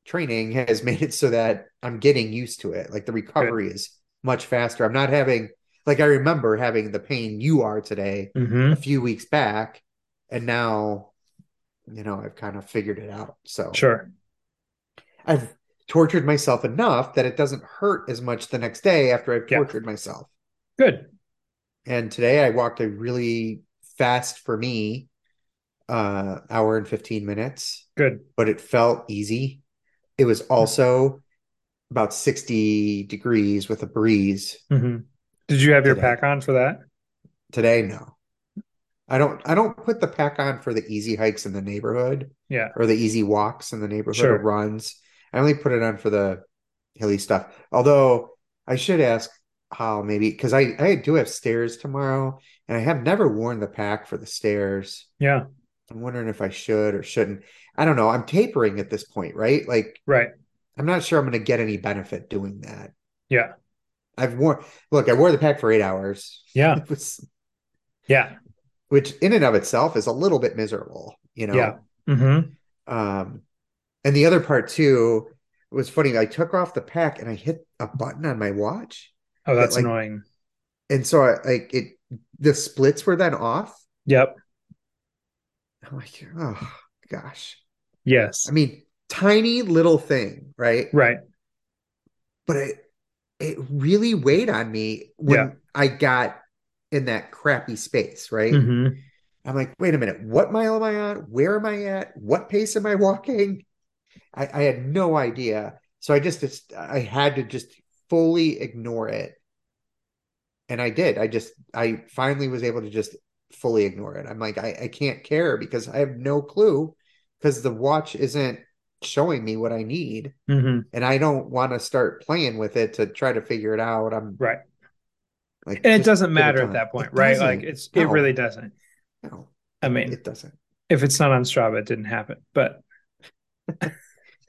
[0.07, 3.91] training has made it so that i'm getting used to it like the recovery is
[4.23, 5.51] much faster i'm not having
[5.87, 9.83] like i remember having the pain you are today hmm a few weeks back
[10.33, 11.11] and now
[11.93, 14.11] you know i've kind of figured it out so Sure.
[15.27, 15.55] i've
[15.89, 19.59] tortured myself enough that it doesn't hurt as much the next day after i've Yeah.
[19.59, 20.29] tortured myself
[20.79, 21.07] Good.
[21.87, 23.63] and today I walked a really
[23.99, 25.09] fast for me
[25.89, 28.21] uh hour and 15 minutes, Good.
[28.37, 29.61] but it felt easy.
[30.17, 31.21] It was also
[31.91, 34.59] about 60 degrees with a breeze.
[34.71, 34.99] hmm
[35.49, 36.79] Did you have your pack on for that?
[37.51, 38.17] Today no.
[39.13, 42.31] I don't I don't put the pack on for the easy hikes in the neighborhood
[42.49, 42.69] Yeah.
[42.77, 44.37] or the easy walks in the neighborhood Sure.
[44.37, 44.99] or runs.
[45.33, 46.43] I only put it on for the
[46.95, 47.55] hilly stuff.
[47.71, 48.31] Although
[48.67, 49.31] I should ask
[49.71, 53.67] how maybe because I I do have stairs tomorrow and I have never worn the
[53.69, 55.07] pack for the stairs.
[55.19, 55.45] Yeah.
[55.91, 57.43] I'm wondering if I should or shouldn't.
[57.77, 58.09] I don't know.
[58.09, 59.69] I'm tapering at this point, right?
[59.69, 60.29] Like Right.
[60.79, 62.93] I'm not sure I'm going to get any benefit doing that.
[63.29, 63.53] Yeah.
[64.17, 66.43] I've worn look, I wore the pack for 8 hours.
[66.55, 66.77] Yeah.
[66.83, 67.21] It was
[68.09, 68.37] Yeah.
[68.93, 71.55] Which in and of itself is a little bit miserable, you know.
[71.55, 72.15] Yeah.
[72.15, 72.41] hmm
[72.87, 73.41] Um,
[74.05, 75.29] and the other part too
[75.71, 76.19] was funny.
[76.19, 79.11] I took off the pack and I hit a button on my watch,
[79.47, 80.25] Oh, that's like- annoying.
[80.91, 81.99] and so I like it.
[82.39, 83.75] The splits were then off.
[84.05, 84.37] Yep.
[85.91, 86.73] I'm like, oh
[87.09, 87.57] gosh.
[88.05, 88.47] Yes.
[88.47, 90.89] I mean, tiny little thing, right?
[90.93, 91.17] Right.
[92.47, 92.93] But it
[93.41, 95.51] it really weighed on me when Yeah.
[95.75, 96.42] I got
[96.93, 98.59] in that crappy space, right?
[98.59, 98.89] hmm
[99.45, 101.17] I'm like, wait a minute, what mile am I on?
[101.31, 102.17] Where am I at?
[102.17, 103.65] What pace am I walking?
[104.35, 105.81] I, I had no idea.
[106.01, 107.69] So I just, just I had to just
[108.11, 109.35] fully ignore it.
[110.69, 111.19] And I did.
[111.19, 113.17] I just I finally was able to just
[113.53, 114.27] fully ignore it.
[114.27, 116.95] I'm like, I, I can't care because I have no clue
[117.39, 118.61] because the watch isn't
[119.03, 120.33] showing me what I need.
[120.49, 123.81] hmm And I don't want to start playing with it to try to figure it
[123.81, 124.15] out.
[124.15, 124.59] I'm Right.
[125.67, 127.39] Like And it doesn't matter at that point, It right?
[127.39, 128.73] Like it's it really doesn't.
[129.23, 129.49] No.
[129.81, 130.55] I mean, It doesn't.
[130.89, 132.37] if it's not on Strava, it didn't happen.
[132.55, 132.81] But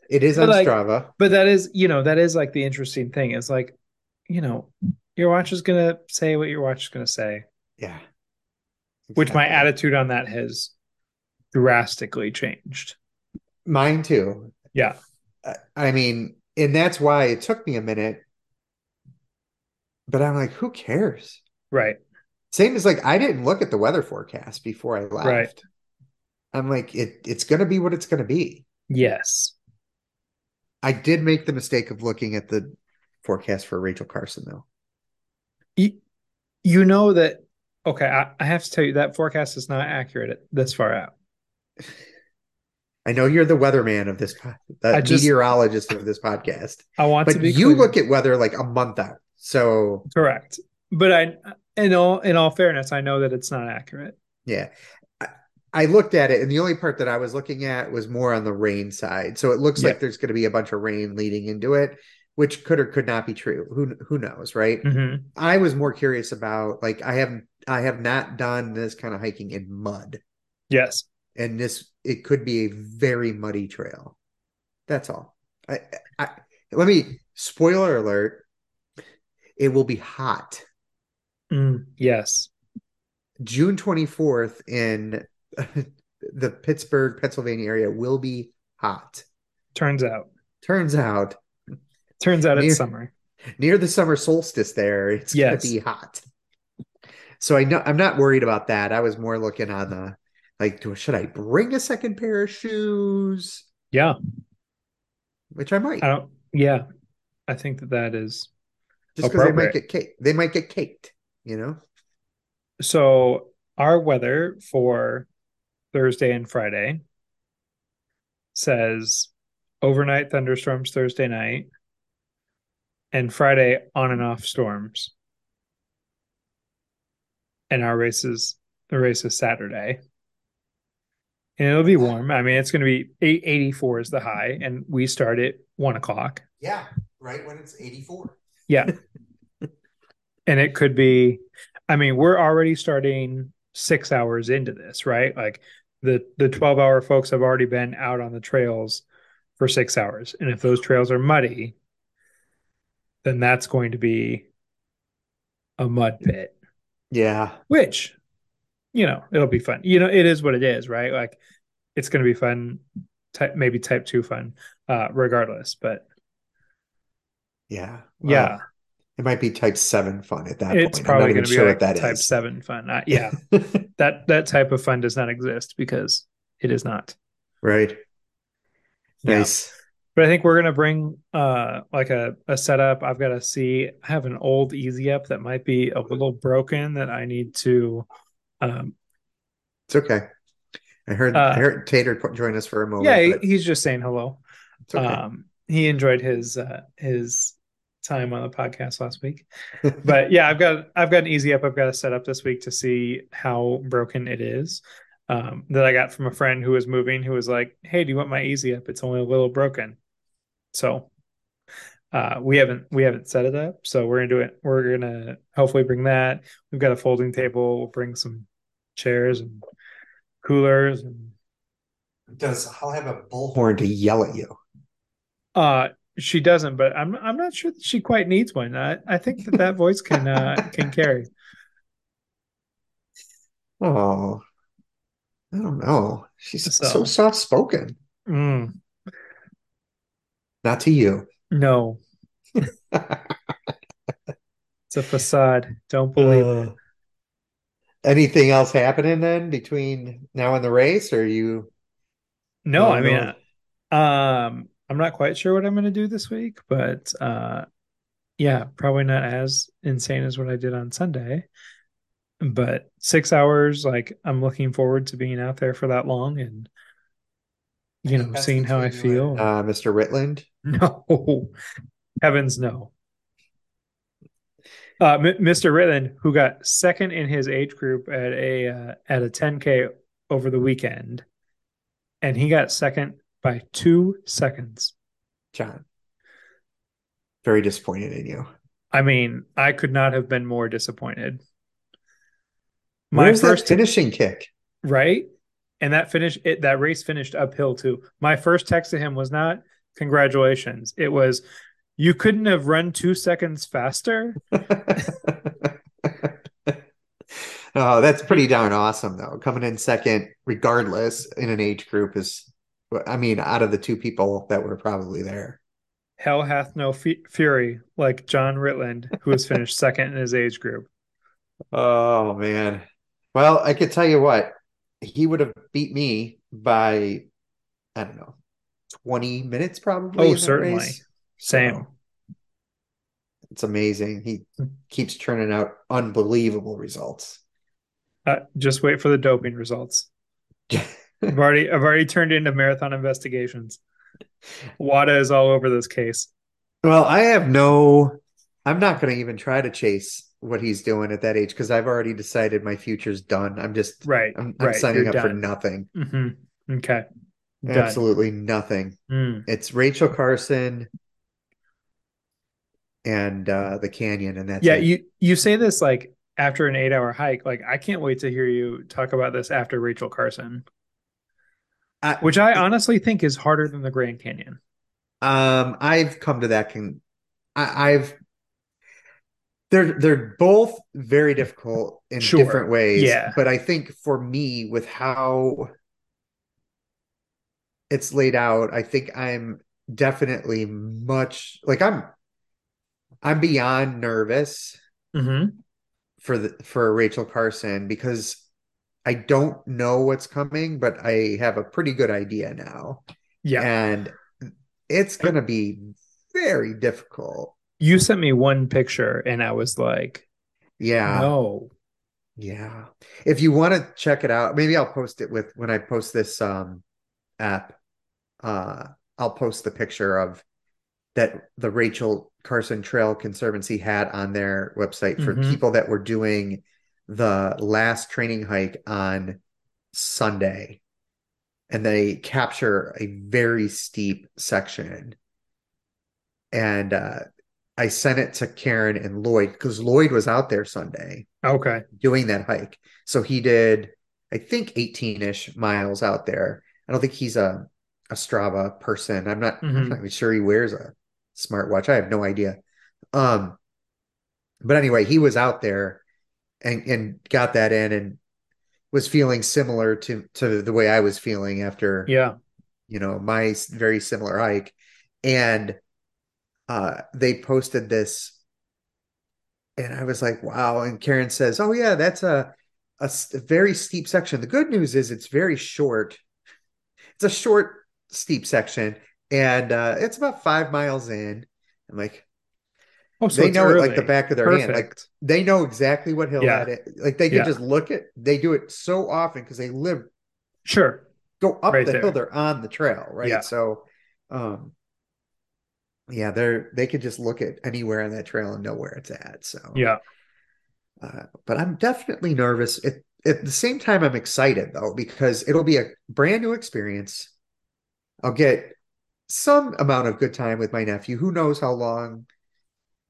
[0.09, 1.11] It is But on like- Strava.
[1.17, 3.31] but that is, you know, that is like the interesting thing.
[3.31, 3.75] Is like,
[4.27, 4.69] you know,
[5.15, 7.43] your watch is gonna say what your watch is gonna say.
[7.77, 7.99] Yeah.
[9.07, 10.69] Which my attitude on that has
[11.53, 12.95] drastically changed.
[13.65, 14.51] Mine too.
[14.73, 14.97] Yeah.
[15.75, 18.22] I mean, and that's why it took me a minute.
[20.07, 21.41] But I'm like, who cares?
[21.71, 21.97] Right.
[22.51, 25.27] Same as like I didn't look at the weather forecast before I left.
[25.27, 25.61] Right.
[26.53, 28.65] I'm like, it it's gonna be what it's gonna be.
[28.89, 29.53] Yes.
[30.83, 32.73] I did make the mistake of looking at the
[33.23, 34.65] forecast for Rachel Carson though.
[35.75, 35.93] You,
[36.63, 37.37] you know that
[37.85, 41.13] okay, I, I have to tell you that forecast is not accurate this far out.
[43.05, 44.35] I know you're the weatherman of this,
[44.81, 47.77] the just- meteorologist of this podcast, I want to but be you clear.
[47.77, 49.17] look at weather like a month out.
[49.45, 50.57] So correct.
[50.89, 51.35] But I
[51.75, 54.17] in all in all fairness, I know that it's not accurate.
[54.45, 54.69] yeah,
[55.19, 55.27] I,
[55.73, 58.33] I looked at it, and the only part that I was looking at was more
[58.33, 59.37] on the rain side.
[59.37, 59.89] So it looks Yeah.
[59.89, 61.97] like there's going to be a bunch of rain leading into it,
[62.35, 63.67] which could or could not be true.
[63.75, 64.81] Who who knows, right?
[64.81, 65.23] Mhm.
[65.35, 69.19] I was more curious about like I haven't I have not done this kind of
[69.19, 70.19] hiking in mud,
[70.69, 71.03] Yes.
[71.35, 74.17] and this it could be a very muddy trail.
[74.87, 75.35] That's all.
[75.67, 75.79] I,
[76.17, 76.29] I
[76.71, 78.42] let me spoiler alert.
[79.57, 80.63] It will be hot.
[81.51, 82.49] Mm, yes.
[83.43, 85.25] June 24th in
[86.33, 89.23] the Pittsburgh, Pennsylvania area will be hot.
[89.75, 90.29] Turns out.
[90.65, 91.35] Turns out
[92.21, 93.11] Turns out Near- it's summer.
[93.57, 95.49] near the summer solstice there, it's Yes.
[95.49, 96.21] going to be hot.
[97.39, 98.93] So I know I'm not worried about that.
[98.93, 100.15] I was more looking on the
[100.59, 103.65] like, should I bring a second pair of shoes?
[103.91, 104.13] Yeah.
[105.49, 106.83] Which I might, I don't yeah.
[107.47, 108.47] I think that that is
[109.15, 110.15] just because they might get cake.
[110.19, 111.77] They might get caked, you know.
[112.81, 113.47] so
[113.77, 115.27] our weather for
[115.93, 117.01] Thursday and Friday
[118.53, 119.29] says
[119.81, 121.67] overnight thunderstorms Thursday night
[123.11, 125.11] and Friday on and off storms.
[127.69, 128.55] And our race is
[128.89, 129.99] the race is Saturday.
[131.59, 132.31] And it'll be warm.
[132.31, 135.55] I mean, it's going to be eight, 84 is the high, and we start at
[135.75, 136.41] one o'clock.
[136.59, 136.85] Yeah,
[137.19, 138.35] right when it's 84.
[138.67, 138.91] Yeah.
[140.47, 141.39] and it could be,
[141.87, 145.35] I mean, we're already starting six hours into this, right?
[145.35, 145.61] Like
[146.01, 149.03] the the 12 hour folks have already been out on the trails
[149.57, 150.35] for six hours.
[150.39, 151.75] And if those trails are muddy,
[153.23, 154.47] then that's going to be
[155.77, 156.55] a mud pit,
[157.11, 158.15] Yeah, which,
[158.93, 159.81] you know, it'll be fun.
[159.83, 161.11] You know, it is what it is, right?
[161.13, 161.37] Like
[161.95, 162.79] it's going to be fun,
[163.33, 164.55] type, maybe type two fun,
[164.87, 165.75] uh, regardless.
[165.75, 166.07] But
[167.73, 168.57] yeah, yeah.
[169.17, 171.05] It might be type seven fun at that it's point.
[171.05, 172.01] probably I'm going not to even be sure like what that is.
[172.01, 172.89] type seven fun.
[172.89, 173.31] Uh, yeah,
[173.97, 176.27] that that type of fun does not exist because
[176.59, 177.15] it is not.
[177.61, 177.97] right.
[179.23, 179.39] Yeah.
[179.39, 179.71] Nice.
[180.15, 183.01] But I think we're gonna bring uh like a, a setup.
[183.03, 183.89] I've got to see.
[184.03, 187.55] I have an old Easy Up that might be a little broken that I need
[187.55, 188.05] to.
[188.61, 188.93] Um,
[189.87, 190.27] It's okay.
[191.07, 193.05] I heard Uh, I heard Tater join us for a moment.
[193.05, 194.39] yeah, but he's just saying hello.
[194.93, 195.03] okay.
[195.03, 197.53] Um, he enjoyed his uh, his
[198.03, 199.45] time on the podcast last week.
[200.05, 201.63] but yeah, I've got I've got an easy up.
[201.63, 204.81] I've got to set up this week to see how broken it is.
[205.29, 208.09] Um, that I got from a friend who was moving, who was like, "Hey, do
[208.09, 208.89] you want my easy up?
[208.89, 209.97] It's only a little broken."
[210.73, 211.09] So
[212.11, 214.59] uh, we haven't we haven't set it up, so we're gonna do it.
[214.63, 216.43] We're gonna hopefully bring that.
[216.71, 217.79] We've got a folding table.
[217.79, 218.45] We'll bring some
[218.95, 219.63] chairs and
[220.45, 221.31] coolers and
[222.35, 224.55] Does I'll have a bullhorn to yell at you?
[225.55, 228.75] Uh, she doesn't, but I'm I'm not sure that she quite needs one.
[228.75, 231.25] I, I think that that voice can uh, can carry.
[233.81, 234.41] Oh,
[235.53, 236.25] I don't know.
[236.37, 237.97] She's so, So- soft spoken.
[238.27, 238.79] Mm,
[240.63, 241.27] Not to you.
[241.51, 241.99] no,
[242.55, 242.69] it's
[244.95, 245.75] a facade.
[245.89, 246.69] Don't believe it.
[246.69, 246.73] Uh,
[248.03, 251.11] anything else happening then between now and the race?
[251.13, 251.71] Or you?
[252.65, 253.33] No, I mean,
[253.91, 253.97] no.
[253.97, 257.65] um, I'm not quite sure what I'm going to do this week, but uh,
[258.37, 261.45] yeah, probably not as insane as what I did on Sunday.
[262.39, 266.69] But six hours, like I'm looking forward to being out there for that long and
[268.03, 269.35] you know That's seeing how I feel.
[269.39, 269.91] uh, Mr.
[269.91, 270.45] Ritland.
[270.63, 271.49] No,
[272.21, 272.91] heavens no.
[275.01, 275.71] Uh, M- Mr.
[275.73, 279.89] Ritland, who got second in his age group at a uh, at a 10k
[280.29, 281.25] over the weekend,
[282.21, 284.93] and he got second by two seconds.
[285.53, 285.85] John.
[287.45, 288.47] Very disappointed in you.
[288.91, 291.41] I mean, I could not have been more disappointed.
[293.11, 294.47] My Where's first, finishing kick?
[294.81, 295.25] right?
[295.81, 298.03] And that finish it that race finished uphill too.
[298.21, 299.61] My first text to him was not
[299.97, 300.93] congratulations.
[300.97, 301.41] It was
[301.97, 304.35] you couldn't have run two seconds faster.
[307.75, 309.37] oh, that's pretty darn awesome, though.
[309.39, 312.51] Coming in second, regardless, in an age group is,
[313.07, 315.59] I mean, out of the two people that were probably there.
[316.17, 320.59] Hell hath no f- fury like John Ritland, who has finished second in his age
[320.59, 320.87] group.
[321.71, 322.81] Oh, man.
[323.33, 324.51] Well, I could tell you what,
[324.99, 327.25] he would have beat me by,
[327.95, 328.35] I don't know,
[329.05, 330.31] 20 minutes probably.
[330.31, 330.79] Oh, certainly.
[330.79, 331.07] Race.
[331.37, 331.73] Same.
[331.75, 331.87] So,
[333.51, 334.23] it's amazing.
[334.23, 334.41] He
[334.89, 337.39] keeps turning out unbelievable results.
[338.25, 340.09] Uh, just wait for the doping results.
[341.23, 343.79] I've already I've already turned into marathon investigations.
[344.77, 346.27] WADA is all over this case.
[346.83, 348.19] Well, I have no
[348.65, 351.71] I'm not going to even try to chase what he's doing at that age because
[351.71, 353.59] I've already decided my future's done.
[353.59, 354.33] I'm just right.
[354.37, 354.75] I'm, I'm right.
[354.75, 355.27] signing You're up done.
[355.27, 355.89] for nothing.
[355.95, 356.73] Mm-hmm.
[356.77, 357.05] Okay.
[357.65, 357.77] Done.
[357.77, 358.97] Absolutely nothing.
[359.09, 359.45] Mm.
[359.47, 360.89] It's Rachel Carson
[363.05, 364.75] and uh the canyon, and that's yeah.
[364.75, 364.83] it.
[364.83, 367.45] You you say this like after an eight hour hike.
[367.45, 370.63] Like I can't wait to hear you talk about this after Rachel Carson,
[372.03, 374.59] I, which I honestly think is harder than the Grand Canyon.
[375.21, 376.73] Um, I've come to that.
[376.73, 377.01] Con-
[377.55, 378.13] I, I've
[379.71, 382.43] they're they're both very difficult in Sure.
[382.43, 383.01] different ways.
[383.03, 383.31] Yeah.
[383.35, 385.69] But I think for me, with how
[387.89, 389.61] it's laid out, I think I'm
[389.93, 392.03] definitely much like I'm
[393.21, 394.77] I'm beyond nervous
[395.15, 395.57] Mm-hmm.
[396.21, 398.42] for the for Rachel Carson because
[399.05, 403.03] I don't know what's coming, but I have a pretty good idea now.
[403.43, 403.61] Yeah.
[403.61, 404.13] And
[404.89, 405.79] it's gonna be
[406.33, 407.55] very difficult.
[407.79, 410.27] You sent me one picture, and I was like,
[410.79, 411.19] Yeah.
[411.21, 411.69] "No,
[412.35, 412.85] Yeah.
[413.25, 416.13] If you want to check it out, maybe I'll post it with when I post
[416.13, 416.83] this um
[417.39, 417.73] app.
[418.41, 418.87] Uh
[419.17, 420.43] I'll post the picture of
[421.15, 425.49] that the Rachel Carson Trail Conservancy had on their website for Mhm.
[425.49, 426.63] people that were doing
[427.07, 429.41] the last training hike on
[429.93, 430.81] Sunday.
[431.69, 435.15] And they capture a very steep section.
[436.51, 437.19] And uh
[437.77, 442.27] I sent it to Karen and Lloyd because Lloyd was out there Sunday okay, doing
[442.27, 442.77] that hike.
[443.05, 443.89] So he did,
[444.31, 446.63] I think, 18-ish miles out there.
[446.87, 447.67] I don't think he's a,
[448.11, 449.27] a Strava person.
[449.27, 449.89] I'm not, I'm Mhm.
[449.89, 450.93] not even sure he wears a
[451.35, 451.89] smartwatch.
[451.89, 452.57] I have no idea.
[453.11, 453.57] Um,
[454.61, 456.02] but anyway, he was out there
[456.63, 458.17] and and got that in and
[458.91, 462.35] was feeling similar to to the way I was feeling after yeah,
[462.87, 464.73] you know my very similar hike.
[465.23, 465.75] And
[466.69, 468.39] uh they posted this
[469.77, 470.81] and i was like wow.
[470.81, 472.53] And karen says oh yeah that's a
[472.99, 474.39] a very steep section.
[474.39, 476.17] The good news is it's very short.
[477.15, 478.95] It's a short steep section
[479.31, 481.45] and uh it's about five miles in.
[481.89, 482.25] I'm like
[483.25, 486.13] oh, so they know it like the back of their hand like they know exactly
[486.13, 486.65] what hill Yeah.
[486.65, 487.45] that is like they can Yeah.
[487.45, 490.03] just look at they do it so often because they live
[490.65, 491.07] Sure,
[491.41, 492.01] go up Right the there.
[492.01, 493.29] hill they're on the trail right?
[493.29, 493.41] Yeah.
[493.41, 493.83] so
[494.31, 494.71] um
[496.09, 499.11] yeah they're they could just look at anywhere on that trail and know where it's
[499.11, 499.59] at so.
[499.75, 499.97] Yeah,
[501.01, 502.83] uh, but i'm definitely nervous.
[502.85, 502.95] At,
[503.25, 507.29] at the same time i'm excited though because it'll be a brand new experience.
[508.23, 508.71] I'll get
[509.27, 511.17] some amount of good time with my nephew.
[511.17, 512.25] Who knows how long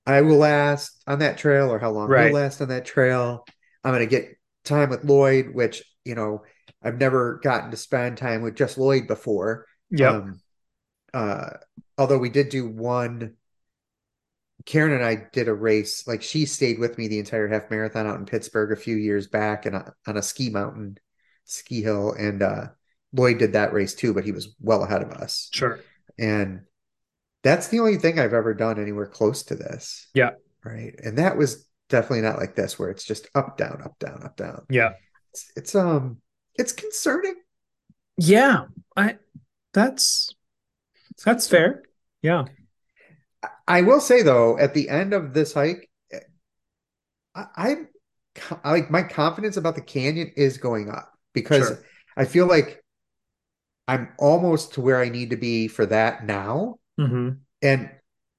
[0.05, 2.25] i will last on that trail or how long Right.
[2.27, 3.45] he'll last on that trail
[3.83, 6.43] i'm going to get time with lloyd which you know
[6.81, 10.09] i've never gotten to spend time with just lloyd before Yeah.
[10.17, 10.39] um,
[11.13, 11.49] uh,
[11.97, 13.35] although we did do one,
[14.65, 16.07] Karen and I did a race.
[16.07, 19.27] Like she stayed with me the entire half marathon out in Pittsburgh a few years
[19.27, 19.75] back, and
[20.07, 20.97] on a ski mountain,
[21.45, 22.13] ski hill.
[22.17, 22.67] And uh,
[23.13, 25.49] Lloyd did that race too, but he was well ahead of us.
[25.53, 25.79] sure,
[26.17, 26.61] And
[27.43, 30.07] that's the only thing I've ever done anywhere close to this.
[30.13, 30.31] Yeah.
[30.63, 30.95] Right.
[31.03, 34.35] And that was definitely not like this, where it's just up, down, up, down, up,
[34.37, 34.65] down.
[34.69, 34.91] yeah,
[35.31, 36.17] It's, it's um,
[36.55, 37.35] it's concerning.
[38.17, 38.65] yeah.
[38.95, 39.17] I
[39.73, 40.29] that's
[41.25, 41.83] that's fair.
[42.21, 42.45] Yeah,
[43.67, 45.89] I will say though, at the end of this hike,
[47.35, 47.87] I, I'm
[48.63, 51.83] like my confidence about the canyon is going up because Sure.
[52.17, 52.83] I feel like
[53.87, 57.29] I'm almost to where I need to be for that now, hmm
[57.61, 57.89] and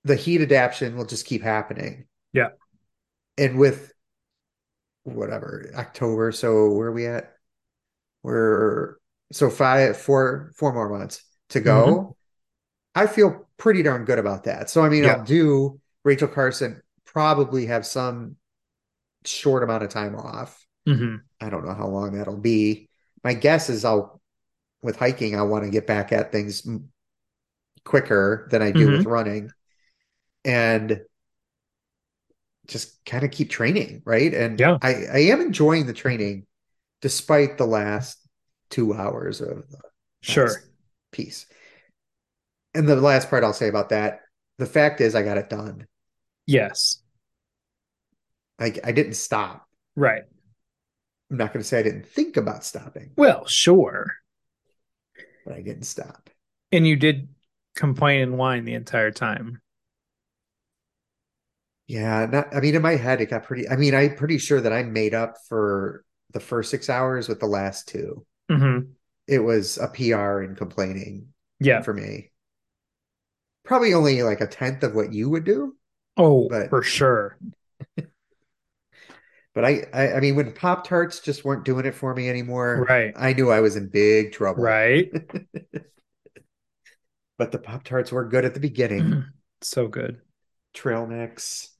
[0.04, 2.06] the heat adaptation will just keep happening.
[2.32, 2.50] Yeah.
[3.38, 3.92] and with
[5.04, 7.34] whatever October, so where are we at?
[8.22, 8.96] We're
[9.32, 12.16] so five, four, four more months to go.
[12.94, 14.70] I feel pretty darn good about that.
[14.70, 15.14] So I mean, Yeah.
[15.16, 18.36] I'll do Rachel Carson probably have some
[19.24, 20.66] short amount of time off.
[20.86, 22.88] hmm I don't know how long that'll be,
[23.22, 24.20] my guess is I'll
[24.82, 26.66] with hiking, I want to get back at things
[27.84, 29.08] quicker than I do with mm-hmm.
[29.08, 29.50] running,
[30.44, 31.00] and
[32.66, 34.32] just kind of keep training, right?
[34.32, 34.78] And Yeah.
[34.82, 36.46] I I am enjoying the training,
[37.02, 38.18] despite the last
[38.70, 39.80] two hours of the
[40.22, 40.50] Sure.
[41.12, 41.46] piece.
[42.74, 44.20] And the last part I'll say about that,
[44.58, 45.86] the fact is I got it done.
[46.46, 47.02] Yes.
[48.58, 49.68] Like I didn't stop.
[49.96, 50.22] Right.
[51.30, 54.14] I'm not going to say I didn't think about stopping, Well, sure.
[55.44, 56.30] but I didn't stop.
[56.72, 57.28] And you did
[57.74, 59.60] complain and whine the entire time.
[61.86, 63.68] Yeah, not, I mean, in my head, it got pretty.
[63.68, 67.40] I mean, I'm pretty sure that I made up for the first six hours with
[67.40, 68.24] the last two.
[68.50, 68.78] hmm
[69.26, 71.28] It was a PR in complaining
[71.60, 71.82] Yeah.
[71.82, 72.30] for me.
[73.64, 75.76] Probably only like a tenth of what you would do,
[76.16, 77.36] Oh, But- for sure.
[79.54, 82.86] but I, I, I mean, when Pop Tarts just weren't doing it for me anymore,
[82.88, 83.12] Right.
[83.16, 84.62] I knew I was in big trouble.
[84.64, 85.10] Right.
[87.38, 89.24] But the Pop Tarts were good at the beginning.
[89.60, 90.20] so good.
[90.72, 91.70] Trail mix.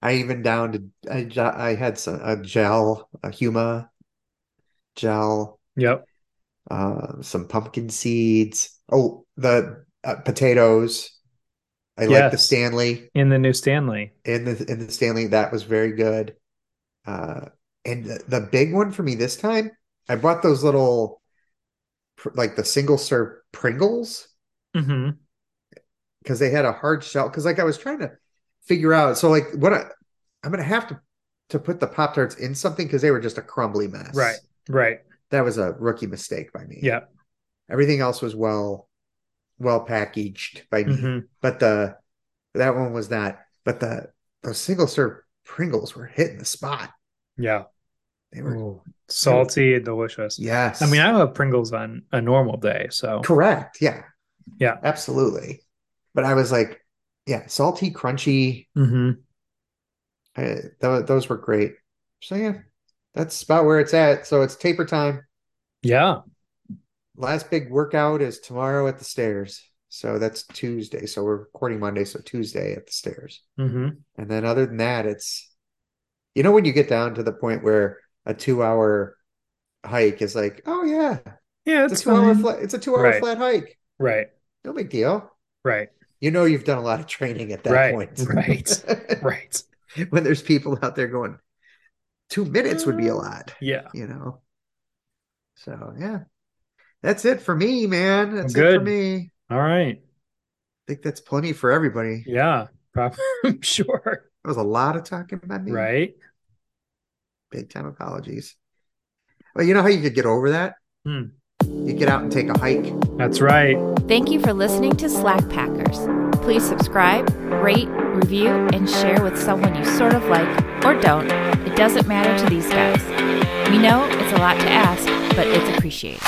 [0.00, 0.92] I even downed.
[1.10, 3.88] I I had some a gel, a Huma
[4.96, 6.04] gel, Yep.
[6.70, 8.78] uh, some pumpkin seeds.
[8.90, 11.10] Oh, the uh, potatoes.
[11.98, 14.12] I like the Stanley In the new Stanley.
[14.24, 15.26] in the in the Stanley.
[15.28, 16.36] That was very good.
[17.04, 17.46] Uh,
[17.84, 19.72] and the, the big one for me this time,
[20.08, 21.20] I bought those little,
[22.34, 24.28] like the single serve Pringles
[24.74, 25.10] hmm
[26.22, 27.28] because they had a hard shell.
[27.28, 28.12] Because like I was trying to
[28.64, 29.16] figure out.
[29.18, 29.84] So like what I,
[30.44, 31.00] I'm gonna have to
[31.50, 34.14] to put the Pop Tarts in something because they were just a crumbly mess.
[34.14, 34.36] Right.
[34.68, 34.98] Right.
[35.30, 36.80] That was a rookie mistake by me.
[36.82, 37.00] Yeah.
[37.70, 38.88] Everything else was well
[39.58, 40.94] well packaged by me.
[40.96, 41.96] hmm But the
[42.54, 43.38] that one was not.
[43.64, 44.08] But the
[44.42, 46.90] those single serve Pringles were hitting the spot.
[47.38, 47.64] Yeah.
[48.32, 50.38] They were Ooh, salty and delicious.
[50.38, 50.82] yes.
[50.82, 53.78] I mean, I have Pringles on a normal day, so correct.
[53.80, 54.02] Yeah.
[54.58, 54.76] Yeah.
[54.82, 55.62] Absolutely.
[56.14, 56.80] But I was like,
[57.26, 58.66] yeah, salty, crunchy.
[58.74, 59.10] hmm
[60.36, 60.42] I,
[60.80, 61.74] th- those were great.
[62.20, 62.54] So yeah,
[63.14, 64.26] that's about where it's at.
[64.26, 65.24] So it's taper time.
[65.82, 66.20] yeah.
[67.16, 69.62] Last big workout is tomorrow at the stairs.
[69.88, 71.06] So that's Tuesday.
[71.06, 72.04] So we're recording Monday.
[72.04, 73.42] So Tuesday at the stairs.
[73.56, 75.50] hmm And then other than that, it's,
[76.34, 79.16] you know, when you get down to the point where a two hour
[79.84, 81.18] hike is like, oh yeah,
[81.64, 83.20] Yeah, it's it's a two hour flat, it's a two hour Right.
[83.20, 83.78] flat hike.
[83.98, 84.28] Right.
[84.68, 85.32] No big deal.
[85.64, 85.88] Right.
[86.20, 88.10] You know, you've done a lot of training at that Right, point.
[88.28, 88.84] right.
[89.22, 89.62] Right.
[90.10, 91.38] when there's people out there going,
[92.28, 93.54] two minutes would be a lot.
[93.62, 93.88] Yeah.
[93.94, 94.42] you know.
[95.56, 96.20] So yeah,
[97.02, 98.34] that's it for me, man.
[98.34, 98.78] That's it Good.
[98.80, 99.32] for me.
[99.50, 100.02] All right.
[100.02, 102.24] I think that's plenty for everybody.
[102.26, 102.66] Yeah.
[102.92, 103.18] Probably.
[103.44, 104.02] I'm sure.
[104.44, 105.72] That was a lot of talking about me.
[105.72, 106.14] Right.
[107.50, 108.54] Big time apologies.
[109.54, 110.74] Well, you know how you could get over that?
[111.06, 111.28] Hmm.
[111.68, 112.92] You get out and take a hike.
[113.16, 113.76] That's right.
[114.08, 115.98] Thank you for listening to Slack Packers.
[116.42, 117.28] Please subscribe,
[117.62, 120.48] rate, review, and share with someone you sort of like
[120.84, 121.30] or don't.
[121.66, 123.02] It doesn't matter to these guys.
[123.70, 125.06] We know it's a lot to ask,
[125.36, 126.22] but it's appreciated.